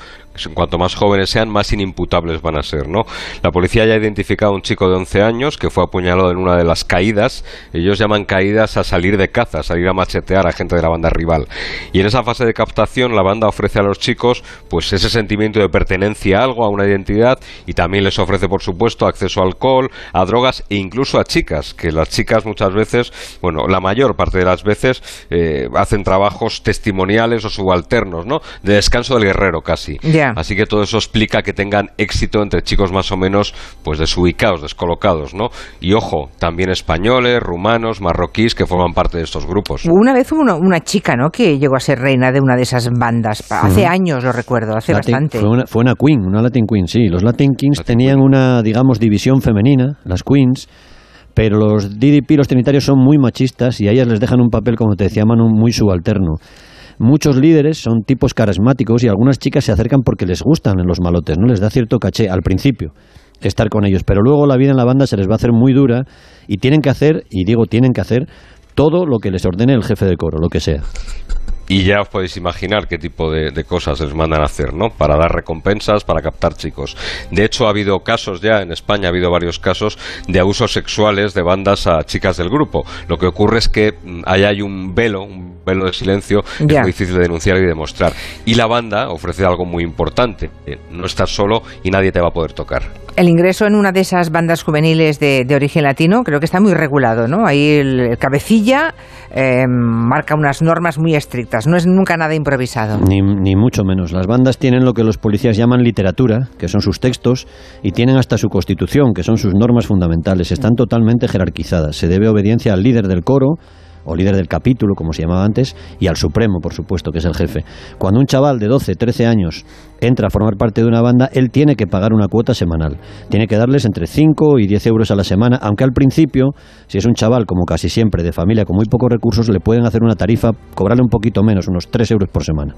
cuanto 0.55 0.79
más 0.79 0.95
jóvenes 0.95 1.31
sean, 1.31 1.49
más 1.49 1.73
inimputables 1.73 2.41
van 2.43 2.57
a 2.57 2.63
ser, 2.63 2.89
¿no? 2.89 3.03
La 3.43 3.51
policía 3.51 3.85
ya 3.87 3.95
ha 3.95 3.97
identificado 3.97 4.53
a 4.53 4.55
un 4.55 4.63
chico 4.63 4.89
de 4.89 4.97
11 4.97 5.23
años 5.23 5.59
que 5.59 5.71
fue 5.71 5.85
apuñalado 5.85 6.31
en 6.31 6.39
una 6.39 6.57
de 6.57 6.65
las 6.65 6.85
caídas. 6.85 7.45
Ellos 7.73 7.99
llaman 7.99 8.25
caídas 8.25 8.77
a 8.77 8.85
salir 8.85 9.17
de 9.17 9.29
caza, 9.29 9.61
a 9.61 9.63
salir 9.63 9.89
a 9.89 9.93
machetear 9.93 10.47
a 10.47 10.53
gente 10.53 10.77
de 10.77 10.83
la 10.83 10.89
banda 10.89 11.11
rival. 11.11 11.49
Y 11.93 12.01
en 12.01 12.07
esa 12.07 12.23
fase 12.23 12.45
de 12.45 12.55
captación, 12.55 13.15
la 13.15 13.23
banda 13.23 13.49
ofrece 13.49 13.79
a 13.79 13.83
los 13.83 13.99
chicos, 13.99 14.43
pues, 14.69 14.93
ese 14.93 15.11
sentimiento 15.11 15.61
de 15.61 15.69
pertenencia 15.69 16.41
a 16.41 16.45
algo, 16.45 16.65
a 16.65 16.69
una 16.69 16.87
identidad, 16.87 17.39
y 17.67 17.73
también 17.75 18.05
les 18.05 18.19
ofrece, 18.19 18.49
por 18.49 18.63
supuesto, 18.63 19.07
acceso 19.07 19.41
a 19.41 19.45
alcohol, 19.45 19.91
a 20.13 20.25
drogas 20.25 20.65
e 20.69 20.77
incluso 20.77 21.19
a 21.19 21.25
chicas, 21.25 21.75
que 21.75 21.93
las 21.93 22.09
chicas 22.09 22.45
muchas 22.47 22.73
veces, 22.73 23.13
bueno, 23.41 23.67
la 23.69 23.81
mayor 23.81 24.17
parte 24.17 24.39
de 24.39 24.45
las 24.45 24.63
veces, 24.63 25.03
eh, 25.31 25.69
hacen 25.75 26.05
trabajos 26.05 26.63
testimoniales 26.63 27.45
o 27.45 27.51
subalternos, 27.51 28.27
¿no? 28.27 28.41
De 28.63 28.75
descanso 28.75 29.15
del 29.15 29.25
guerrero 29.25 29.61
casi. 29.63 29.99
Así 30.37 30.57
que 30.57 30.67
todo 30.67 30.83
eso 30.83 30.97
explica 30.97 31.43
que 31.43 31.53
tengan 31.53 31.91
éxito 31.99 32.43
entre 32.43 32.63
chicos 32.63 32.93
más 32.93 33.11
o 33.13 33.17
menos 33.17 33.55
pues 33.83 33.99
desubicados, 33.99 34.63
descolocados, 34.63 35.35
¿no? 35.35 35.49
Y 35.81 35.95
ojo, 35.95 36.31
también 36.39 36.71
españoles, 36.71 37.41
rumanos, 37.41 38.01
marroquíes 38.01 38.55
que 38.55 38.67
forman 38.67 38.93
parte 38.93 39.19
de 39.19 39.25
estos 39.25 39.47
grupos. 39.47 39.85
Una 39.87 40.13
vez 40.13 40.31
hubo 40.33 40.43
una, 40.43 40.81
chica, 40.81 41.17
¿no? 41.17 41.31
Que 41.31 41.59
llegó 41.59 41.77
a 41.77 41.81
ser 41.81 41.99
reina 41.99 42.33
de 42.33 42.41
una 42.41 42.57
de 42.57 42.63
esas 42.63 42.89
bandas. 42.91 43.51
Hace 43.51 43.87
años 43.87 44.25
lo 44.25 44.33
recuerdo, 44.33 44.77
hace 44.77 44.93
bastante. 44.93 45.39
Fue 45.39 45.49
una, 45.49 45.67
fue 45.67 45.83
una 45.83 45.95
queen, 45.95 46.21
una 46.21 46.43
Latin 46.43 46.67
Queen, 46.67 46.87
sí. 46.87 47.09
Los 47.09 47.23
Latin 47.23 47.55
Kings 47.55 47.85
tenían 47.85 48.21
una, 48.21 48.63
digamos, 48.63 48.99
división 48.99 49.41
femenina, 49.41 49.99
las 50.05 50.23
queens 50.23 50.69
pero 51.35 51.57
los 51.57 51.99
DDP, 51.99 52.33
los 52.37 52.49
trinitarios, 52.49 52.85
son 52.85 52.99
muy 52.99 53.19
machistas 53.19 53.81
y 53.81 53.89
a 53.89 53.93
ellas 53.93 54.07
les 54.07 54.21
dejan 54.21 54.41
un 54.41 54.51
papel, 54.51 54.77
como 54.77 54.97
te 54.97 55.05
decía 55.05 55.25
Manu, 55.25 55.49
muy 55.49 55.73
subalterno. 55.73 56.35
Muchos 56.99 57.37
líderes 57.37 57.79
son 57.79 58.03
tipos 58.03 58.35
carismáticos 58.35 59.03
y 59.05 59.09
algunas 59.09 59.39
chicas 59.39 59.65
se 59.65 59.73
acercan 59.73 60.01
porque 60.05 60.27
les 60.27 60.43
gustan 60.43 60.79
en 60.79 60.87
los 60.87 61.01
malotes, 61.01 61.39
¿no? 61.39 61.47
Les 61.47 61.61
da 61.61 61.71
cierto 61.71 61.99
caché 61.99 62.29
al 62.29 62.43
principio 62.43 62.93
estar 63.41 63.69
con 63.69 63.85
ellos, 63.85 64.03
pero 64.05 64.23
luego 64.23 64.47
la 64.47 64.57
vida 64.57 64.71
en 64.71 64.77
la 64.77 64.85
banda 64.85 65.07
se 65.07 65.17
les 65.17 65.29
va 65.29 65.33
a 65.33 65.37
hacer 65.37 65.53
muy 65.53 65.73
dura 65.73 66.05
y 66.47 66.59
tienen 66.59 66.81
que 66.81 66.91
hacer, 66.91 67.25
y 67.31 67.45
digo 67.45 67.67
tienen 67.67 67.93
que 67.93 68.01
hacer, 68.01 68.29
todo 68.75 69.05
lo 69.05 69.19
que 69.19 69.31
les 69.31 69.45
ordene 69.45 69.75
el 69.75 69.85
jefe 69.85 70.07
de 70.07 70.17
coro, 70.17 70.39
lo 70.39 70.49
que 70.49 70.61
sea. 70.61 70.83
Y 71.73 71.85
ya 71.85 72.03
os 72.03 72.09
podéis 72.09 72.37
imaginar 72.37 72.87
qué 72.87 72.99
tipo 72.99 73.31
de, 73.31 73.65
cosas 73.65 73.99
les 73.99 74.13
mandan 74.13 74.43
a 74.43 74.45
hacer, 74.45 74.75
¿no? 74.75 74.91
Para 74.91 75.17
dar 75.17 75.33
recompensas, 75.35 76.05
para 76.05 76.21
captar 76.21 76.53
chicos. 76.53 76.99
De 77.31 77.47
hecho, 77.47 77.67
ha 77.67 77.71
habido 77.71 78.01
casos 78.01 78.43
ya, 78.43 78.61
en 78.61 78.73
España 78.73 79.07
ha 79.07 79.09
habido 79.09 79.31
varios 79.31 79.59
casos 79.59 79.97
de 80.29 80.39
abusos 80.39 80.71
sexuales 80.71 81.33
de 81.33 81.41
bandas 81.41 81.87
a 81.87 82.05
chicas 82.05 82.37
del 82.37 82.51
grupo. 82.51 82.85
Lo 83.09 83.17
que 83.17 83.25
ocurre 83.25 83.57
es 83.57 83.71
que 83.71 83.93
mm, 83.93 84.21
ahí 84.27 84.45
hay 84.45 84.61
un 84.61 84.95
velo, 84.95 85.23
un 85.23 85.65
velo 85.65 85.87
de 85.87 85.95
silencio, 85.95 86.45
es 86.59 86.67
muy 86.67 86.89
difícil 86.89 87.15
de 87.15 87.23
denunciar 87.23 87.57
y 87.57 87.65
demostrar. 87.65 88.13
Y 88.45 88.55
la 88.55 88.67
banda 88.67 89.09
ofrece 89.09 89.43
algo 89.47 89.65
muy 89.65 89.83
importante. 89.83 90.51
No 90.91 91.07
estás 91.07 91.35
solo 91.35 91.63
y 91.83 91.91
nadie 91.91 92.13
te 92.13 92.21
va 92.21 92.29
a 92.29 92.33
poder 92.33 92.53
tocar. 92.53 92.83
El 93.15 93.29
ingreso 93.29 93.67
en 93.67 93.75
una 93.75 93.93
de 93.93 94.01
esas 94.01 94.31
bandas 94.31 94.63
juveniles 94.63 95.21
de, 95.21 95.47
origen 95.55 95.83
latino 95.83 96.23
creo 96.23 96.39
que 96.39 96.47
está 96.47 96.61
muy 96.61 96.73
regulado, 96.73 97.29
¿no? 97.29 97.47
Ahí 97.47 97.77
el, 97.79 98.17
cabecilla 98.19 98.95
eh, 99.31 99.67
marca 99.69 100.35
unas 100.35 100.63
normas 100.63 100.99
muy 100.99 101.15
estrictas, 101.15 101.67
no 101.67 101.77
es 101.77 101.87
nunca 101.87 102.17
nada 102.17 102.35
improvisado. 102.35 102.99
Ni, 102.99 103.21
ni, 103.21 103.55
mucho 103.55 103.85
menos. 103.85 104.13
Las 104.13 104.27
bandas 104.27 104.57
tienen 104.57 104.85
lo 104.85 104.95
que 104.95 105.05
los 105.05 105.19
policías 105.19 105.59
llaman 105.59 105.83
literatura, 105.83 106.49
que 106.59 106.69
son 106.69 106.81
sus 106.81 107.01
textos, 107.01 107.47
y 107.83 107.93
tienen 107.93 108.17
hasta 108.17 108.39
su 108.39 108.49
constitución, 108.49 109.13
que 109.15 109.23
son 109.23 109.37
sus 109.37 109.53
normas 109.53 109.87
fundamentales. 109.87 110.51
Están 110.51 110.75
totalmente 110.75 111.29
jerarquizadas. 111.29 111.97
Se 111.97 112.09
debe 112.09 112.29
obediencia 112.29 112.73
al 112.73 112.83
líder 112.83 113.09
del 113.09 113.25
coro, 113.25 113.57
o 114.05 114.15
líder 114.15 114.37
del 114.37 114.49
capítulo, 114.49 114.95
como 114.95 115.13
se 115.13 115.23
llamaba 115.23 115.45
antes, 115.45 115.77
y 116.01 116.07
al 116.07 116.17
Supremo, 116.17 116.61
por 116.61 116.73
supuesto, 116.73 117.11
que 117.13 117.19
es 117.19 117.25
el 117.25 117.35
jefe. 117.35 117.65
Cuando 117.99 118.21
un 118.21 118.27
chaval 118.27 118.59
de 118.59 118.69
12, 118.69 118.95
13 118.95 119.27
años 119.27 119.65
entra 120.01 120.27
a 120.27 120.31
formar 120.31 120.57
parte 120.57 120.83
de 120.83 120.89
una 120.89 121.01
banda, 121.01 121.29
él 121.33 121.51
tiene 121.51 121.77
que 121.77 121.87
pagar 121.87 122.13
una 122.13 122.29
cuota 122.29 122.55
semanal. 122.55 122.99
Tiene 123.29 123.47
que 123.47 123.57
darles 123.57 123.85
entre 123.85 124.07
5 124.07 124.59
y 124.59 124.67
10 124.67 124.87
euros 124.87 125.11
a 125.11 125.15
la 125.15 125.25
semana, 125.25 125.59
aunque 125.63 125.85
al 125.85 125.93
principio, 125.93 126.51
si 126.87 126.99
es 126.99 127.07
un 127.07 127.15
chaval, 127.15 127.47
como 127.47 127.65
casi 127.65 127.89
siempre, 127.89 128.23
de 128.23 128.33
familia 128.33 128.65
con 128.65 128.77
muy 128.77 128.87
pocos 128.87 129.11
recursos, 129.11 129.49
le 129.49 129.61
pueden 129.61 129.87
hacer 129.87 130.03
una 130.03 130.15
tarifa, 130.15 130.51
cobrarle 130.75 131.03
un 131.03 131.11
poquito 131.11 131.43
menos, 131.43 131.69
unos 131.69 131.89
3 131.89 132.11
euros 132.11 132.29
por 132.31 132.45
semana. 132.45 132.75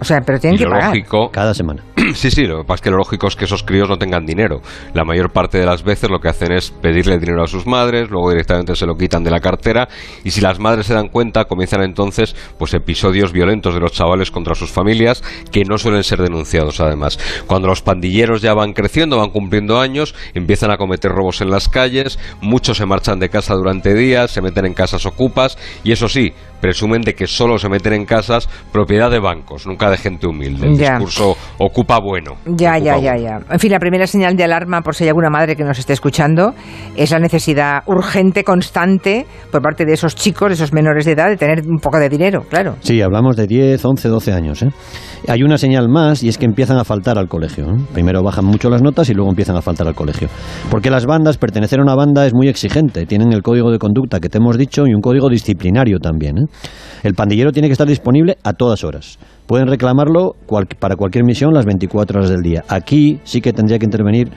O 0.00 0.04
sea, 0.04 0.20
pero 0.24 0.38
tienen 0.38 0.58
que 0.58 0.66
pagar. 0.66 0.94
cada 1.32 1.54
semana. 1.54 1.82
Sí, 2.14 2.30
sí, 2.30 2.46
lo 2.46 2.58
que 2.58 2.64
pasa 2.64 2.76
es 2.76 2.80
que 2.82 2.90
lo 2.90 2.96
lógico 2.96 3.26
es 3.28 3.36
que 3.36 3.44
esos 3.44 3.62
críos 3.62 3.88
no 3.88 3.98
tengan 3.98 4.24
dinero. 4.24 4.62
La 4.94 5.04
mayor 5.04 5.30
parte 5.30 5.58
de 5.58 5.66
las 5.66 5.82
veces 5.82 6.08
lo 6.10 6.20
que 6.20 6.28
hacen 6.28 6.52
es 6.52 6.70
pedirle 6.70 7.18
dinero 7.18 7.42
a 7.42 7.46
sus 7.46 7.66
madres, 7.66 8.08
luego 8.08 8.30
directamente 8.30 8.74
se 8.76 8.86
lo 8.86 8.96
quitan 8.96 9.24
de 9.24 9.30
la 9.30 9.40
cartera 9.40 9.88
y 10.24 10.30
si 10.30 10.40
las 10.40 10.58
madres 10.58 10.86
se 10.86 10.94
dan 10.94 11.08
cuenta 11.08 11.44
comienzan 11.44 11.82
entonces 11.82 12.34
pues 12.58 12.72
episodios 12.72 13.32
violentos 13.32 13.74
de 13.74 13.80
los 13.80 13.92
chavales 13.92 14.30
contra 14.30 14.54
sus 14.54 14.70
familias 14.70 15.22
que 15.52 15.64
no 15.64 15.76
suelen 15.76 16.02
ser 16.02 16.22
denunciados 16.22 16.80
además. 16.80 17.18
Cuando 17.46 17.68
los 17.68 17.82
pandilleros 17.82 18.40
ya 18.40 18.54
van 18.54 18.72
creciendo, 18.72 19.18
van 19.18 19.30
cumpliendo 19.30 19.78
años, 19.78 20.14
empiezan 20.34 20.70
a 20.70 20.78
cometer 20.78 21.10
robos 21.10 21.40
en 21.40 21.50
las 21.50 21.68
calles, 21.68 22.18
muchos 22.40 22.78
se 22.78 22.86
marchan 22.86 23.18
de 23.18 23.28
casa 23.28 23.54
durante 23.54 23.94
días, 23.94 24.30
se 24.30 24.40
meten 24.40 24.66
en 24.66 24.74
casas 24.74 25.04
ocupas 25.04 25.58
y 25.84 25.92
eso 25.92 26.08
sí, 26.08 26.32
presumen 26.60 27.02
de 27.02 27.14
que 27.14 27.26
solo 27.26 27.58
se 27.58 27.68
meten 27.68 27.92
en 27.92 28.04
casas 28.04 28.48
propiedad 28.72 29.10
de 29.10 29.20
bancos, 29.20 29.66
nunca 29.66 29.87
de 29.90 29.96
gente 29.96 30.26
humilde. 30.26 30.66
El 30.66 30.76
Ya. 30.78 30.92
discurso 30.92 31.36
ocupa 31.58 31.98
bueno. 32.00 32.32
Ya, 32.46 32.72
ocupa 32.72 32.78
ya, 32.78 32.98
ya, 32.98 33.12
bueno. 33.14 33.16
ya. 33.46 33.52
En 33.54 33.58
fin, 33.58 33.72
la 33.72 33.78
primera 33.78 34.06
señal 34.06 34.36
de 34.36 34.44
alarma, 34.44 34.80
por 34.82 34.94
si 34.94 35.04
hay 35.04 35.08
alguna 35.08 35.30
madre 35.30 35.56
que 35.56 35.64
nos 35.64 35.78
esté 35.78 35.92
escuchando, 35.92 36.54
es 36.96 37.10
la 37.10 37.18
necesidad 37.18 37.82
urgente, 37.86 38.44
constante, 38.44 39.26
por 39.50 39.62
parte 39.62 39.84
de 39.84 39.92
esos 39.94 40.14
chicos, 40.14 40.48
de 40.48 40.54
esos 40.54 40.72
menores 40.72 41.04
de 41.04 41.12
edad, 41.12 41.28
de 41.28 41.36
tener 41.36 41.62
un 41.66 41.78
poco 41.78 41.98
de 41.98 42.08
dinero, 42.08 42.42
claro. 42.48 42.76
Sí, 42.80 43.00
hablamos 43.00 43.36
de 43.36 43.46
10, 43.46 43.84
11, 43.84 44.08
12 44.08 44.32
años. 44.32 44.62
¿eh? 44.62 44.70
Hay 45.26 45.42
una 45.42 45.58
señal 45.58 45.88
más 45.88 46.22
y 46.22 46.28
es 46.28 46.38
que 46.38 46.44
empiezan 46.46 46.78
a 46.78 46.84
faltar 46.84 47.18
al 47.18 47.28
colegio. 47.28 47.66
¿eh? 47.66 47.76
Primero 47.92 48.22
bajan 48.22 48.44
mucho 48.44 48.70
las 48.70 48.82
notas 48.82 49.08
y 49.10 49.14
luego 49.14 49.30
empiezan 49.30 49.56
a 49.56 49.62
faltar 49.62 49.86
al 49.86 49.94
colegio. 49.94 50.28
Porque 50.70 50.90
las 50.90 51.06
bandas, 51.06 51.38
pertenecer 51.38 51.80
a 51.80 51.82
una 51.82 51.94
banda 51.94 52.26
es 52.26 52.34
muy 52.34 52.48
exigente. 52.48 53.06
Tienen 53.06 53.32
el 53.32 53.42
código 53.42 53.70
de 53.70 53.78
conducta 53.78 54.20
que 54.20 54.28
te 54.28 54.38
hemos 54.38 54.56
dicho 54.58 54.84
y 54.86 54.94
un 54.94 55.00
código 55.00 55.28
disciplinario 55.28 55.98
también. 55.98 56.38
¿eh? 56.38 56.44
El 57.02 57.14
pandillero 57.14 57.52
tiene 57.52 57.68
que 57.68 57.72
estar 57.72 57.86
disponible 57.88 58.36
a 58.44 58.52
todas 58.52 58.84
horas. 58.84 59.18
Pueden 59.48 59.66
reclamarlo 59.66 60.36
para 60.78 60.94
cualquier 60.96 61.24
misión 61.24 61.54
las 61.54 61.64
24 61.64 62.18
horas 62.18 62.30
del 62.30 62.42
día. 62.42 62.64
Aquí 62.68 63.18
sí 63.24 63.40
que 63.40 63.54
tendría 63.54 63.78
que 63.78 63.86
intervenir, 63.86 64.28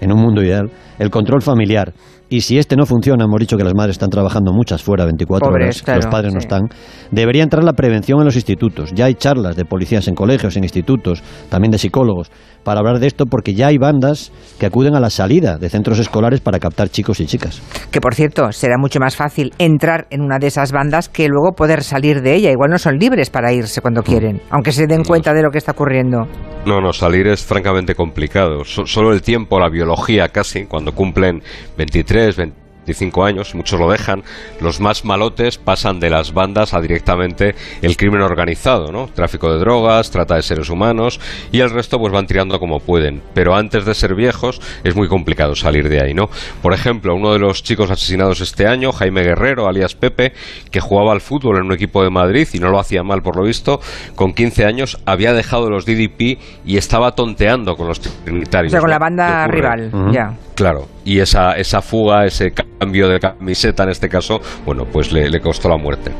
en 0.00 0.12
un 0.12 0.20
mundo 0.20 0.40
ideal, 0.40 0.70
el 1.00 1.10
control 1.10 1.42
familiar. 1.42 1.92
Y 2.32 2.40
si 2.40 2.56
este 2.56 2.76
no 2.76 2.86
funciona, 2.86 3.24
hemos 3.24 3.38
dicho 3.40 3.58
que 3.58 3.62
las 3.62 3.74
madres 3.74 3.96
están 3.96 4.08
trabajando 4.08 4.54
muchas 4.54 4.82
fuera 4.82 5.04
24 5.04 5.50
Pobres, 5.50 5.64
horas, 5.66 5.82
claro, 5.82 5.96
los 5.98 6.06
padres 6.06 6.32
no 6.32 6.38
están, 6.38 6.62
debería 7.10 7.42
entrar 7.42 7.62
la 7.62 7.74
prevención 7.74 8.20
en 8.20 8.24
los 8.24 8.36
institutos. 8.36 8.90
Ya 8.94 9.04
hay 9.04 9.16
charlas 9.16 9.54
de 9.54 9.66
policías 9.66 10.08
en 10.08 10.14
colegios, 10.14 10.56
en 10.56 10.64
institutos, 10.64 11.22
también 11.50 11.72
de 11.72 11.76
psicólogos, 11.78 12.30
para 12.64 12.80
hablar 12.80 13.00
de 13.00 13.06
esto 13.06 13.26
porque 13.26 13.52
ya 13.52 13.66
hay 13.66 13.76
bandas 13.76 14.32
que 14.58 14.64
acuden 14.64 14.94
a 14.94 15.00
la 15.00 15.10
salida 15.10 15.58
de 15.58 15.68
centros 15.68 15.98
escolares 15.98 16.40
para 16.40 16.58
captar 16.58 16.88
chicos 16.88 17.20
y 17.20 17.26
chicas. 17.26 17.60
Que 17.90 18.00
por 18.00 18.14
cierto, 18.14 18.50
será 18.52 18.76
mucho 18.78 18.98
más 18.98 19.14
fácil 19.14 19.52
entrar 19.58 20.06
en 20.08 20.22
una 20.22 20.38
de 20.38 20.46
esas 20.46 20.72
bandas 20.72 21.10
que 21.10 21.28
luego 21.28 21.52
poder 21.52 21.82
salir 21.82 22.22
de 22.22 22.34
ella. 22.34 22.50
Igual 22.50 22.70
no 22.70 22.78
son 22.78 22.96
libres 22.96 23.28
para 23.28 23.52
irse 23.52 23.82
cuando 23.82 24.02
quieren, 24.02 24.40
aunque 24.48 24.72
se 24.72 24.86
den 24.86 25.04
cuenta 25.04 25.34
de 25.34 25.42
lo 25.42 25.50
que 25.50 25.58
está 25.58 25.72
ocurriendo. 25.72 26.26
No, 26.64 26.80
no, 26.80 26.92
salir 26.94 27.26
es 27.26 27.44
francamente 27.44 27.94
complicado. 27.94 28.64
So- 28.64 28.86
solo 28.86 29.12
el 29.12 29.20
tiempo, 29.20 29.58
la 29.58 29.68
biología 29.68 30.28
casi, 30.28 30.64
cuando 30.64 30.92
cumplen 30.92 31.42
23, 31.76 32.21
es 32.28 32.61
25 32.86 33.24
años, 33.24 33.54
muchos 33.54 33.78
lo 33.78 33.90
dejan, 33.90 34.22
los 34.60 34.80
más 34.80 35.04
malotes 35.04 35.58
pasan 35.58 36.00
de 36.00 36.10
las 36.10 36.32
bandas 36.34 36.74
a 36.74 36.80
directamente 36.80 37.54
el 37.80 37.96
crimen 37.96 38.22
organizado, 38.22 38.90
¿no? 38.90 39.06
Tráfico 39.06 39.52
de 39.52 39.58
drogas, 39.60 40.10
trata 40.10 40.34
de 40.34 40.42
seres 40.42 40.68
humanos 40.68 41.20
y 41.52 41.60
el 41.60 41.70
resto 41.70 41.98
pues 41.98 42.12
van 42.12 42.26
tirando 42.26 42.58
como 42.58 42.80
pueden. 42.80 43.22
Pero 43.34 43.54
antes 43.54 43.84
de 43.84 43.94
ser 43.94 44.14
viejos 44.14 44.60
es 44.82 44.96
muy 44.96 45.08
complicado 45.08 45.54
salir 45.54 45.88
de 45.88 46.02
ahí, 46.02 46.14
¿no? 46.14 46.28
Por 46.60 46.72
ejemplo, 46.74 47.14
uno 47.14 47.32
de 47.32 47.38
los 47.38 47.62
chicos 47.62 47.90
asesinados 47.90 48.40
este 48.40 48.66
año, 48.66 48.92
Jaime 48.92 49.22
Guerrero, 49.22 49.68
alias 49.68 49.94
Pepe, 49.94 50.32
que 50.70 50.80
jugaba 50.80 51.12
al 51.12 51.20
fútbol 51.20 51.58
en 51.58 51.66
un 51.66 51.72
equipo 51.72 52.02
de 52.02 52.10
Madrid 52.10 52.48
y 52.52 52.58
no 52.58 52.70
lo 52.70 52.80
hacía 52.80 53.02
mal 53.02 53.22
por 53.22 53.36
lo 53.36 53.44
visto, 53.44 53.80
con 54.16 54.32
15 54.32 54.64
años 54.64 54.98
había 55.06 55.32
dejado 55.32 55.70
los 55.70 55.86
DDP 55.86 56.38
y 56.64 56.76
estaba 56.76 57.12
tonteando 57.12 57.76
con 57.76 57.86
los 57.88 58.00
O 58.00 58.24
trinitarios. 58.24 58.72
sea, 58.72 58.80
con 58.80 58.88
¿no? 58.88 58.94
la 58.94 58.98
banda 58.98 59.46
rival, 59.46 59.90
ya. 60.12 60.36
Claro, 60.54 60.86
y 61.04 61.20
esa, 61.20 61.52
esa 61.52 61.80
fuga, 61.80 62.26
ese 62.26 62.52
cambio 62.82 63.08
de 63.08 63.20
camiseta 63.20 63.84
en 63.84 63.90
este 63.90 64.08
caso, 64.08 64.40
bueno, 64.66 64.86
pues 64.86 65.12
le, 65.12 65.40
costó 65.40 65.68
la 65.68 65.76
muerte. 65.76 66.10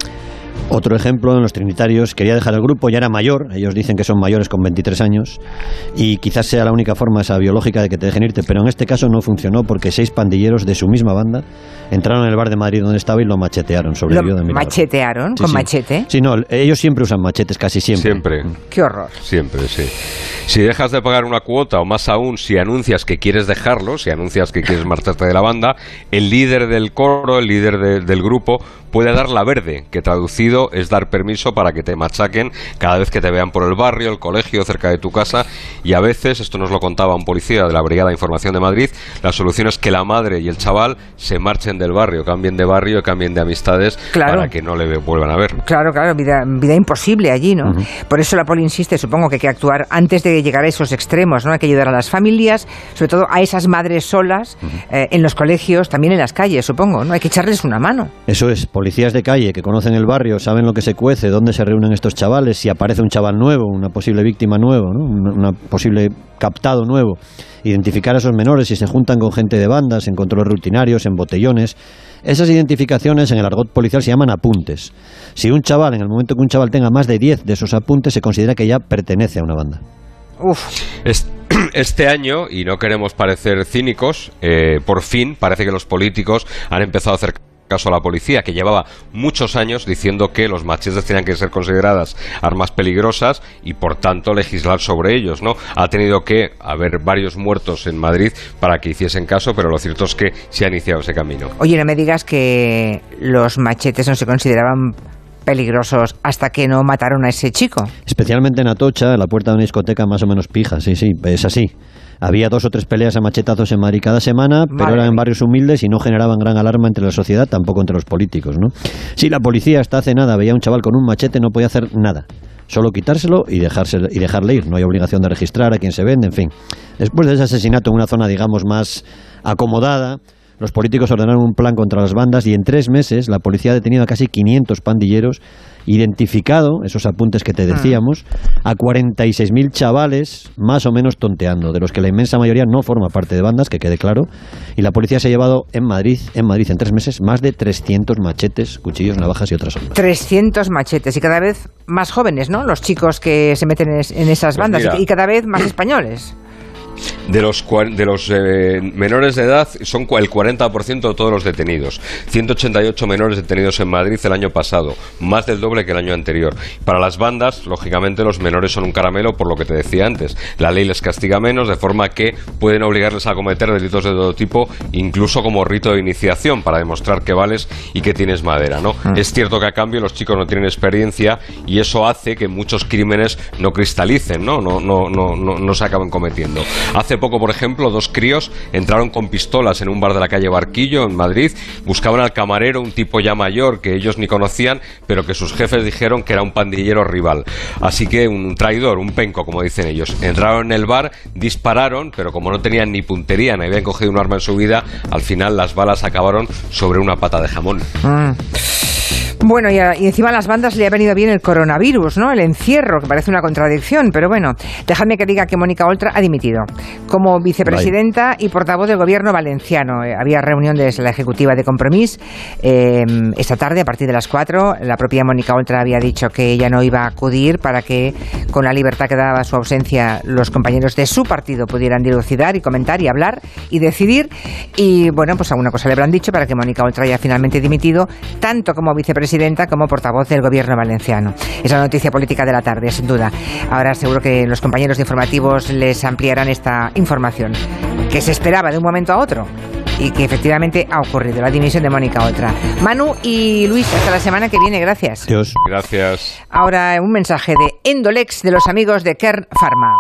Otro 0.74 0.96
ejemplo 0.96 1.34
en 1.34 1.42
los 1.42 1.52
trinitarios, 1.52 2.14
quería 2.14 2.34
dejar 2.34 2.54
el 2.54 2.60
grupo, 2.60 2.88
ya 2.88 2.98
era 2.98 3.08
mayor, 3.10 3.48
ellos 3.54 3.74
dicen 3.74 3.94
que 3.96 4.04
son 4.04 4.18
mayores 4.18 4.48
con 4.48 4.62
23 4.62 5.00
años, 5.02 5.38
y 5.94 6.16
quizás 6.16 6.46
sea 6.46 6.64
la 6.64 6.72
única 6.72 6.94
forma 6.94 7.20
esa 7.20 7.36
biológica 7.38 7.82
de 7.82 7.88
que 7.88 7.98
te 7.98 8.06
dejen 8.06 8.22
irte, 8.22 8.42
pero 8.42 8.62
en 8.62 8.68
este 8.68 8.86
caso 8.86 9.08
no 9.08 9.20
funcionó 9.20 9.64
porque 9.64 9.90
seis 9.92 10.10
pandilleros 10.10 10.64
de 10.64 10.74
su 10.74 10.88
misma 10.88 11.12
banda 11.12 11.42
entraron 11.90 12.24
en 12.24 12.30
el 12.30 12.36
bar 12.36 12.48
de 12.48 12.56
Madrid 12.56 12.80
donde 12.82 12.96
estaba 12.96 13.20
y 13.20 13.26
lo 13.26 13.36
machetearon, 13.36 13.94
sobrevivió 13.94 14.34
de 14.34 14.42
milagro. 14.42 14.64
machetearon 14.64 15.36
Sí, 15.36 15.42
con 15.42 15.48
sí. 15.48 15.54
machete. 15.54 16.04
Sí, 16.08 16.20
no, 16.20 16.36
ellos 16.48 16.78
siempre 16.78 17.04
usan 17.04 17.20
machetes, 17.20 17.58
casi 17.58 17.80
siempre. 17.80 18.10
Siempre. 18.10 18.42
Qué 18.70 18.82
horror. 18.82 19.10
Siempre, 19.20 19.60
sí. 19.68 19.84
Si 20.46 20.62
dejas 20.62 20.90
de 20.90 21.02
pagar 21.02 21.24
una 21.24 21.40
cuota, 21.40 21.80
o 21.80 21.84
más 21.84 22.08
aún, 22.08 22.38
si 22.38 22.56
anuncias 22.56 23.04
que 23.04 23.18
quieres 23.18 23.46
dejarlo, 23.46 23.98
si 23.98 24.10
anuncias 24.10 24.52
que 24.52 24.62
quieres 24.62 24.86
marcharte 24.86 25.26
de 25.26 25.34
la 25.34 25.42
banda, 25.42 25.76
el 26.10 26.30
líder 26.30 26.66
del 26.68 26.92
coro, 26.92 27.38
el 27.38 27.46
líder 27.46 27.78
de- 27.78 28.00
del 28.00 28.22
grupo, 28.22 28.58
puede 28.90 29.12
dar 29.14 29.28
la 29.30 29.44
verde, 29.44 29.84
que 29.90 30.02
traducido 30.02 30.61
es 30.72 30.88
dar 30.88 31.08
permiso 31.10 31.52
para 31.52 31.72
que 31.72 31.82
te 31.82 31.96
machaquen 31.96 32.50
cada 32.78 32.98
vez 32.98 33.10
que 33.10 33.20
te 33.20 33.30
vean 33.30 33.50
por 33.50 33.64
el 33.64 33.74
barrio, 33.74 34.10
el 34.10 34.18
colegio, 34.18 34.64
cerca 34.64 34.90
de 34.90 34.98
tu 34.98 35.10
casa. 35.10 35.44
Y 35.84 35.94
a 35.94 36.00
veces, 36.00 36.40
esto 36.40 36.58
nos 36.58 36.70
lo 36.70 36.78
contaba 36.78 37.14
un 37.14 37.24
policía 37.24 37.64
de 37.64 37.72
la 37.72 37.82
Brigada 37.82 38.08
de 38.08 38.14
Información 38.14 38.54
de 38.54 38.60
Madrid, 38.60 38.90
la 39.22 39.32
solución 39.32 39.68
es 39.68 39.78
que 39.78 39.90
la 39.90 40.04
madre 40.04 40.40
y 40.40 40.48
el 40.48 40.56
chaval 40.56 40.96
se 41.16 41.38
marchen 41.38 41.78
del 41.78 41.92
barrio, 41.92 42.24
cambien 42.24 42.56
de 42.56 42.64
barrio, 42.64 43.02
cambien 43.02 43.34
de 43.34 43.40
amistades 43.40 43.98
Claro. 44.12 44.34
para 44.34 44.48
que 44.48 44.62
no 44.62 44.76
le 44.76 44.98
vuelvan 44.98 45.30
a 45.30 45.36
ver. 45.36 45.54
Claro, 45.64 45.92
claro, 45.92 46.14
vida, 46.14 46.42
vida 46.46 46.74
imposible 46.74 47.30
allí, 47.30 47.54
¿no? 47.54 47.72
Por 48.08 48.20
eso 48.20 48.36
la 48.36 48.44
poli 48.44 48.62
insiste, 48.62 48.98
supongo 48.98 49.28
que 49.28 49.36
hay 49.36 49.40
que 49.40 49.48
actuar 49.48 49.86
antes 49.90 50.22
de 50.22 50.42
llegar 50.42 50.64
a 50.64 50.68
esos 50.68 50.92
extremos, 50.92 51.44
¿no? 51.44 51.52
Hay 51.52 51.58
que 51.58 51.66
ayudar 51.66 51.88
a 51.88 51.92
las 51.92 52.10
familias, 52.10 52.66
sobre 52.94 53.08
todo 53.08 53.26
a 53.30 53.40
esas 53.40 53.66
madres 53.68 54.04
solas, 54.04 54.56
eh, 54.90 55.08
en 55.10 55.22
los 55.22 55.34
colegios, 55.34 55.88
también 55.88 56.12
en 56.12 56.18
las 56.18 56.32
calles, 56.32 56.64
supongo, 56.66 57.04
¿no? 57.04 57.12
Hay 57.14 57.20
que 57.20 57.28
echarles 57.28 57.64
una 57.64 57.78
mano. 57.78 58.08
Eso 58.26 58.50
es, 58.50 58.66
policías 58.66 59.12
de 59.12 59.22
calle 59.22 59.52
que 59.52 59.62
conocen 59.62 59.94
el 59.94 60.06
barrio, 60.06 60.38
saben 60.38 60.51
lo 60.60 60.72
que 60.72 60.82
se 60.82 60.94
cuece, 60.94 61.28
dónde 61.30 61.52
se 61.52 61.64
reúnen 61.64 61.92
estos 61.92 62.14
chavales, 62.14 62.58
si 62.58 62.68
aparece 62.68 63.00
un 63.00 63.08
chaval 63.08 63.36
nuevo, 63.38 63.64
una 63.66 63.88
posible 63.88 64.22
víctima 64.22 64.58
nueva, 64.58 64.90
¿no? 64.92 65.04
una, 65.04 65.32
una 65.32 65.52
posible 65.52 66.10
captado 66.38 66.84
nuevo, 66.84 67.16
identificar 67.64 68.14
a 68.14 68.18
esos 68.18 68.32
menores 68.36 68.68
si 68.68 68.76
se 68.76 68.86
juntan 68.86 69.18
con 69.18 69.32
gente 69.32 69.58
de 69.58 69.66
bandas, 69.66 70.08
en 70.08 70.14
controles 70.14 70.48
rutinarios, 70.48 71.06
en 71.06 71.14
botellones. 71.14 71.76
Esas 72.22 72.50
identificaciones 72.50 73.30
en 73.30 73.38
el 73.38 73.46
argot 73.46 73.72
policial 73.72 74.02
se 74.02 74.10
llaman 74.10 74.30
apuntes. 74.30 74.92
Si 75.34 75.50
un 75.50 75.62
chaval, 75.62 75.94
en 75.94 76.02
el 76.02 76.08
momento 76.08 76.34
que 76.34 76.42
un 76.42 76.48
chaval 76.48 76.70
tenga 76.70 76.90
más 76.90 77.06
de 77.06 77.18
10 77.18 77.44
de 77.44 77.52
esos 77.54 77.74
apuntes, 77.74 78.14
se 78.14 78.20
considera 78.20 78.54
que 78.54 78.66
ya 78.66 78.78
pertenece 78.78 79.38
a 79.40 79.42
una 79.42 79.54
banda. 79.54 79.80
Uf, 80.40 80.60
Es- 81.04 81.30
Este 81.74 82.08
año, 82.08 82.46
y 82.50 82.64
no 82.64 82.78
queremos 82.78 83.12
parecer 83.14 83.64
cínicos, 83.64 84.32
eh, 84.40 84.78
por 84.84 85.02
fin 85.02 85.36
parece 85.38 85.64
que 85.64 85.70
los 85.70 85.84
políticos 85.84 86.46
han 86.70 86.82
empezado 86.82 87.12
a 87.12 87.16
hacer 87.16 87.34
caso 87.72 87.88
a 87.88 87.92
la 87.92 88.00
policía, 88.00 88.42
que 88.42 88.52
llevaba 88.52 88.84
muchos 89.12 89.56
años 89.56 89.86
diciendo 89.86 90.28
que 90.28 90.46
los 90.46 90.64
machetes 90.64 91.04
tenían 91.06 91.24
que 91.24 91.34
ser 91.34 91.48
consideradas 91.50 92.16
armas 92.42 92.70
peligrosas 92.70 93.42
y 93.64 93.72
por 93.74 93.96
tanto 93.96 94.34
legislar 94.34 94.80
sobre 94.80 95.16
ellos, 95.16 95.42
¿no? 95.42 95.54
Ha 95.74 95.88
tenido 95.88 96.20
que 96.20 96.50
haber 96.60 96.98
varios 97.02 97.36
muertos 97.36 97.86
en 97.86 97.96
Madrid 97.98 98.32
para 98.60 98.78
que 98.78 98.90
hiciesen 98.90 99.24
caso, 99.24 99.54
pero 99.54 99.70
lo 99.70 99.78
cierto 99.78 100.04
es 100.04 100.14
que 100.14 100.32
se 100.50 100.66
ha 100.66 100.68
iniciado 100.68 101.00
ese 101.00 101.14
camino. 101.14 101.48
oye, 101.58 101.78
no 101.78 101.84
me 101.84 101.94
digas 101.94 102.24
que 102.24 103.00
los 103.20 103.58
machetes 103.58 104.06
no 104.06 104.14
se 104.14 104.26
consideraban 104.26 104.92
peligrosos 105.44 106.14
hasta 106.22 106.50
que 106.50 106.68
no 106.68 106.82
mataron 106.82 107.24
a 107.24 107.28
ese 107.28 107.50
chico. 107.50 107.84
Especialmente 108.06 108.60
en 108.60 108.68
Atocha, 108.68 109.14
en 109.14 109.18
la 109.18 109.26
puerta 109.26 109.50
de 109.50 109.56
una 109.56 109.62
discoteca 109.62 110.06
más 110.06 110.22
o 110.22 110.26
menos 110.26 110.46
pija, 110.46 110.80
sí, 110.80 110.94
sí, 110.94 111.10
es 111.24 111.44
así. 111.44 111.66
Había 112.24 112.48
dos 112.48 112.64
o 112.64 112.70
tres 112.70 112.84
peleas 112.84 113.16
a 113.16 113.20
machetazos 113.20 113.72
en 113.72 113.80
Madrid 113.80 113.98
cada 114.00 114.20
semana, 114.20 114.66
pero 114.78 114.94
eran 114.94 115.08
en 115.08 115.16
barrios 115.16 115.42
humildes 115.42 115.82
y 115.82 115.88
no 115.88 115.98
generaban 115.98 116.38
gran 116.38 116.56
alarma 116.56 116.86
entre 116.86 117.04
la 117.04 117.10
sociedad, 117.10 117.48
tampoco 117.48 117.80
entre 117.80 117.94
los 117.94 118.04
políticos, 118.04 118.58
¿no? 118.60 118.68
Si 119.16 119.28
la 119.28 119.40
policía 119.40 119.80
hasta 119.80 119.98
hace 119.98 120.14
nada 120.14 120.36
veía 120.36 120.52
a 120.52 120.54
un 120.54 120.60
chaval 120.60 120.82
con 120.82 120.94
un 120.94 121.04
machete, 121.04 121.40
no 121.40 121.50
podía 121.50 121.66
hacer 121.66 121.96
nada. 121.96 122.26
Solo 122.68 122.92
quitárselo 122.92 123.42
y, 123.48 123.58
dejarse, 123.58 123.98
y 124.08 124.20
dejarle 124.20 124.54
ir. 124.54 124.68
No 124.68 124.76
hay 124.76 124.84
obligación 124.84 125.20
de 125.20 125.30
registrar 125.30 125.74
a 125.74 125.78
quien 125.78 125.90
se 125.90 126.04
vende, 126.04 126.28
en 126.28 126.32
fin. 126.32 126.48
Después 126.96 127.26
de 127.26 127.34
ese 127.34 127.42
asesinato 127.42 127.90
en 127.90 127.96
una 127.96 128.06
zona, 128.06 128.28
digamos, 128.28 128.62
más 128.64 129.04
acomodada, 129.42 130.18
los 130.62 130.72
políticos 130.72 131.10
ordenaron 131.10 131.42
un 131.42 131.52
plan 131.54 131.74
contra 131.74 132.00
las 132.00 132.14
bandas 132.14 132.46
y 132.46 132.54
en 132.54 132.62
tres 132.62 132.88
meses 132.88 133.28
la 133.28 133.40
policía 133.40 133.72
ha 133.72 133.74
detenido 133.74 134.04
a 134.04 134.06
casi 134.06 134.28
500 134.28 134.80
pandilleros, 134.80 135.42
identificado, 135.86 136.84
esos 136.84 137.04
apuntes 137.04 137.44
que 137.44 137.52
te 137.52 137.66
decíamos, 137.66 138.24
a 138.64 138.74
46.000 138.74 139.70
chavales 139.70 140.50
más 140.56 140.86
o 140.86 140.92
menos 140.92 141.16
tonteando, 141.18 141.72
de 141.72 141.80
los 141.80 141.92
que 141.92 142.00
la 142.00 142.08
inmensa 142.08 142.38
mayoría 142.38 142.64
no 142.66 142.82
forma 142.82 143.08
parte 143.08 143.34
de 143.34 143.42
bandas, 143.42 143.68
que 143.68 143.78
quede 143.78 143.98
claro. 143.98 144.22
Y 144.76 144.82
la 144.82 144.92
policía 144.92 145.20
se 145.20 145.28
ha 145.28 145.30
llevado 145.30 145.64
en 145.72 145.84
Madrid, 145.84 146.18
en 146.34 146.46
Madrid 146.46 146.70
en 146.70 146.76
tres 146.78 146.92
meses, 146.92 147.20
más 147.20 147.42
de 147.42 147.52
300 147.52 148.16
machetes, 148.20 148.78
cuchillos, 148.78 149.18
navajas 149.18 149.50
y 149.50 149.54
otras 149.54 149.76
armas. 149.76 149.92
300 149.94 150.70
machetes 150.70 151.16
y 151.16 151.20
cada 151.20 151.40
vez 151.40 151.68
más 151.86 152.10
jóvenes, 152.12 152.48
¿no? 152.48 152.64
Los 152.64 152.80
chicos 152.80 153.20
que 153.20 153.54
se 153.56 153.66
meten 153.66 153.88
en, 153.90 153.98
es- 154.00 154.10
en 154.12 154.28
esas 154.28 154.56
Pues 154.56 154.64
bandas 154.64 154.82
mira. 154.82 154.98
y 155.00 155.06
cada 155.06 155.26
vez 155.26 155.44
más 155.46 155.62
españoles. 155.62 156.36
De 157.28 157.40
los, 157.40 157.64
de 157.96 158.04
los 158.04 158.30
eh, 158.30 158.80
menores 158.82 159.36
de 159.36 159.44
edad 159.44 159.68
son 159.82 160.02
el 160.02 160.28
40% 160.28 161.08
de 161.08 161.14
todos 161.14 161.30
los 161.30 161.44
detenidos. 161.44 162.00
188 162.28 163.06
menores 163.06 163.36
detenidos 163.36 163.80
en 163.80 163.88
Madrid 163.88 164.18
el 164.24 164.32
año 164.32 164.50
pasado, 164.50 164.94
más 165.20 165.46
del 165.46 165.60
doble 165.60 165.84
que 165.84 165.92
el 165.92 165.98
año 165.98 166.12
anterior. 166.12 166.54
Para 166.84 166.98
las 166.98 167.18
bandas, 167.18 167.66
lógicamente, 167.66 168.24
los 168.24 168.40
menores 168.40 168.72
son 168.72 168.84
un 168.84 168.92
caramelo, 168.92 169.32
por 169.32 169.48
lo 169.48 169.56
que 169.56 169.64
te 169.64 169.74
decía 169.74 170.06
antes. 170.06 170.36
La 170.58 170.70
ley 170.70 170.84
les 170.84 171.00
castiga 171.00 171.40
menos, 171.40 171.68
de 171.68 171.76
forma 171.76 172.08
que 172.10 172.34
pueden 172.58 172.82
obligarles 172.82 173.26
a 173.26 173.34
cometer 173.34 173.70
delitos 173.70 174.04
de 174.04 174.10
todo 174.10 174.34
tipo, 174.34 174.68
incluso 174.92 175.42
como 175.42 175.64
rito 175.64 175.92
de 175.92 176.00
iniciación, 176.00 176.62
para 176.62 176.78
demostrar 176.78 177.22
que 177.22 177.32
vales 177.32 177.68
y 177.94 178.00
que 178.00 178.14
tienes 178.14 178.42
madera. 178.42 178.80
¿no? 178.80 178.94
Es 179.16 179.32
cierto 179.32 179.58
que 179.60 179.66
a 179.66 179.72
cambio 179.72 180.00
los 180.00 180.14
chicos 180.14 180.36
no 180.36 180.46
tienen 180.46 180.64
experiencia 180.64 181.38
y 181.66 181.78
eso 181.78 182.06
hace 182.06 182.36
que 182.36 182.48
muchos 182.48 182.84
crímenes 182.84 183.38
no 183.58 183.70
cristalicen, 183.70 184.44
no, 184.44 184.60
no, 184.60 184.80
no, 184.80 185.08
no, 185.08 185.36
no, 185.36 185.58
no 185.58 185.74
se 185.74 185.84
acaben 185.84 186.10
cometiendo. 186.10 186.62
Hace 186.94 187.11
hace 187.12 187.18
poco, 187.18 187.38
por 187.38 187.50
ejemplo, 187.50 187.90
dos 187.90 188.08
críos 188.08 188.50
entraron 188.72 189.10
con 189.10 189.28
pistolas 189.28 189.82
en 189.82 189.90
un 189.90 190.00
bar 190.00 190.14
de 190.14 190.20
la 190.20 190.28
calle 190.28 190.48
Barquillo, 190.48 191.04
en 191.04 191.14
Madrid, 191.14 191.52
buscaban 191.84 192.20
al 192.20 192.32
camarero, 192.32 192.80
un 192.80 192.92
tipo 192.92 193.20
ya 193.20 193.34
mayor 193.34 193.82
que 193.82 193.94
ellos 193.94 194.16
ni 194.16 194.26
conocían, 194.26 194.80
pero 195.06 195.26
que 195.26 195.34
sus 195.34 195.52
jefes 195.52 195.84
dijeron 195.84 196.22
que 196.22 196.32
era 196.32 196.42
un 196.42 196.52
pandillero 196.52 197.04
rival. 197.04 197.44
Así 197.82 198.06
que 198.06 198.28
un 198.28 198.54
traidor, 198.54 198.96
un 198.96 199.12
penco, 199.12 199.44
como 199.44 199.62
dicen 199.62 199.88
ellos. 199.88 200.16
Entraron 200.22 200.66
en 200.66 200.72
el 200.72 200.86
bar, 200.86 201.12
dispararon, 201.34 202.12
pero 202.16 202.32
como 202.32 202.50
no 202.50 202.62
tenían 202.62 202.90
ni 202.90 203.02
puntería, 203.02 203.58
ni 203.58 203.66
habían 203.66 203.84
cogido 203.84 204.10
un 204.10 204.18
arma 204.18 204.36
en 204.36 204.40
su 204.40 204.56
vida, 204.56 204.82
al 205.10 205.20
final 205.20 205.54
las 205.54 205.74
balas 205.74 206.04
acabaron 206.04 206.48
sobre 206.70 206.98
una 206.98 207.16
pata 207.16 207.42
de 207.42 207.48
jamón. 207.48 207.82
Mm. 208.02 208.91
Bueno, 209.44 209.70
y, 209.70 209.74
y, 209.74 210.06
encima 210.06 210.28
a 210.28 210.32
las 210.32 210.46
bandas 210.46 210.76
le 210.76 210.86
ha 210.86 210.90
venido 210.90 211.16
bien 211.16 211.28
el 211.28 211.40
coronavirus, 211.40 212.16
¿no? 212.16 212.30
El 212.30 212.38
encierro, 212.38 213.00
que 213.00 213.08
parece 213.08 213.28
una 213.28 213.40
contradicción, 213.40 214.10
pero 214.12 214.28
bueno, 214.28 214.52
dejadme 214.86 215.16
que 215.16 215.26
diga 215.26 215.46
que 215.46 215.56
Mónica 215.56 215.84
Oltra 215.84 216.12
ha 216.14 216.20
dimitido 216.20 216.60
como 217.08 217.40
vicepresidenta 217.40 218.36
y 218.38 218.50
portavoz 218.50 218.86
del 218.86 218.98
gobierno 218.98 219.32
valenciano. 219.32 220.04
Eh, 220.04 220.14
había 220.16 220.40
reunión 220.40 220.76
de 220.76 220.94
la 220.96 221.10
ejecutiva 221.10 221.56
de 221.56 221.64
Compromís 221.64 222.20
eh, 222.62 223.02
esta 223.36 223.56
tarde 223.56 223.80
a 223.80 223.84
partir 223.84 224.06
de 224.06 224.12
las 224.12 224.28
4. 224.28 224.76
La 224.82 224.96
propia 224.96 225.24
Mónica 225.24 225.54
Oltra 225.54 225.80
había 225.80 225.98
dicho 225.98 226.28
que 226.28 226.52
ella 226.52 226.68
no 226.68 226.80
iba 226.84 227.00
a 227.00 227.08
acudir 227.08 227.58
para 227.58 227.82
que, 227.82 228.14
con 228.52 228.64
la 228.64 228.72
libertad 228.72 229.08
que 229.08 229.16
daba 229.16 229.42
su 229.42 229.56
ausencia, 229.56 230.20
los 230.22 230.52
compañeros 230.52 230.94
de 230.94 231.06
su 231.06 231.24
partido 231.24 231.66
pudieran 231.66 232.00
dilucidar 232.02 232.54
y 232.54 232.60
comentar 232.60 233.02
y 233.02 233.08
hablar 233.08 233.40
y 233.70 233.80
decidir. 233.80 234.28
Y 234.76 235.10
bueno, 235.10 235.36
pues 235.36 235.50
alguna 235.50 235.72
cosa 235.72 235.88
le 235.88 235.94
habrán 235.94 236.12
dicho 236.12 236.30
para 236.30 236.46
que 236.46 236.54
Mónica 236.54 236.84
Oltra 236.84 237.02
haya 237.04 237.18
finalmente 237.18 237.60
dimitido, 237.60 238.06
tanto 238.38 238.72
como 238.72 238.94
vicepresidenta 238.94 239.31
como 239.68 239.86
portavoz 239.86 240.28
del 240.28 240.42
gobierno 240.42 240.76
valenciano. 240.76 241.34
Es 241.62 241.70
la 241.70 241.80
noticia 241.80 242.10
política 242.10 242.44
de 242.44 242.52
la 242.52 242.62
tarde, 242.62 242.90
sin 242.90 243.06
duda. 243.06 243.30
Ahora 243.70 243.94
seguro 243.94 244.20
que 244.20 244.46
los 244.46 244.60
compañeros 244.60 244.96
de 244.96 245.02
informativos 245.02 245.70
les 245.70 246.04
ampliarán 246.04 246.48
esta 246.48 246.90
información, 246.94 247.52
que 248.10 248.20
se 248.20 248.32
esperaba 248.32 248.70
de 248.70 248.78
un 248.78 248.84
momento 248.84 249.12
a 249.12 249.18
otro 249.18 249.46
y 249.98 250.10
que 250.10 250.24
efectivamente 250.24 250.86
ha 250.90 251.00
ocurrido, 251.00 251.40
la 251.40 251.50
dimisión 251.50 251.82
de 251.82 251.90
Mónica 251.90 252.24
Otra. 252.24 252.52
Manu 252.82 253.14
y 253.22 253.66
Luis, 253.68 253.86
hasta 253.94 254.10
la 254.10 254.20
semana 254.20 254.48
que 254.48 254.58
viene, 254.58 254.80
gracias. 254.80 255.26
Dios. 255.26 255.54
Gracias. 255.68 256.42
Ahora 256.50 256.96
un 257.00 257.10
mensaje 257.10 257.52
de 257.52 257.90
Endolex 257.90 258.42
de 258.42 258.50
los 258.50 258.66
amigos 258.66 259.04
de 259.04 259.14
Kern 259.16 259.46
Pharma. 259.50 259.90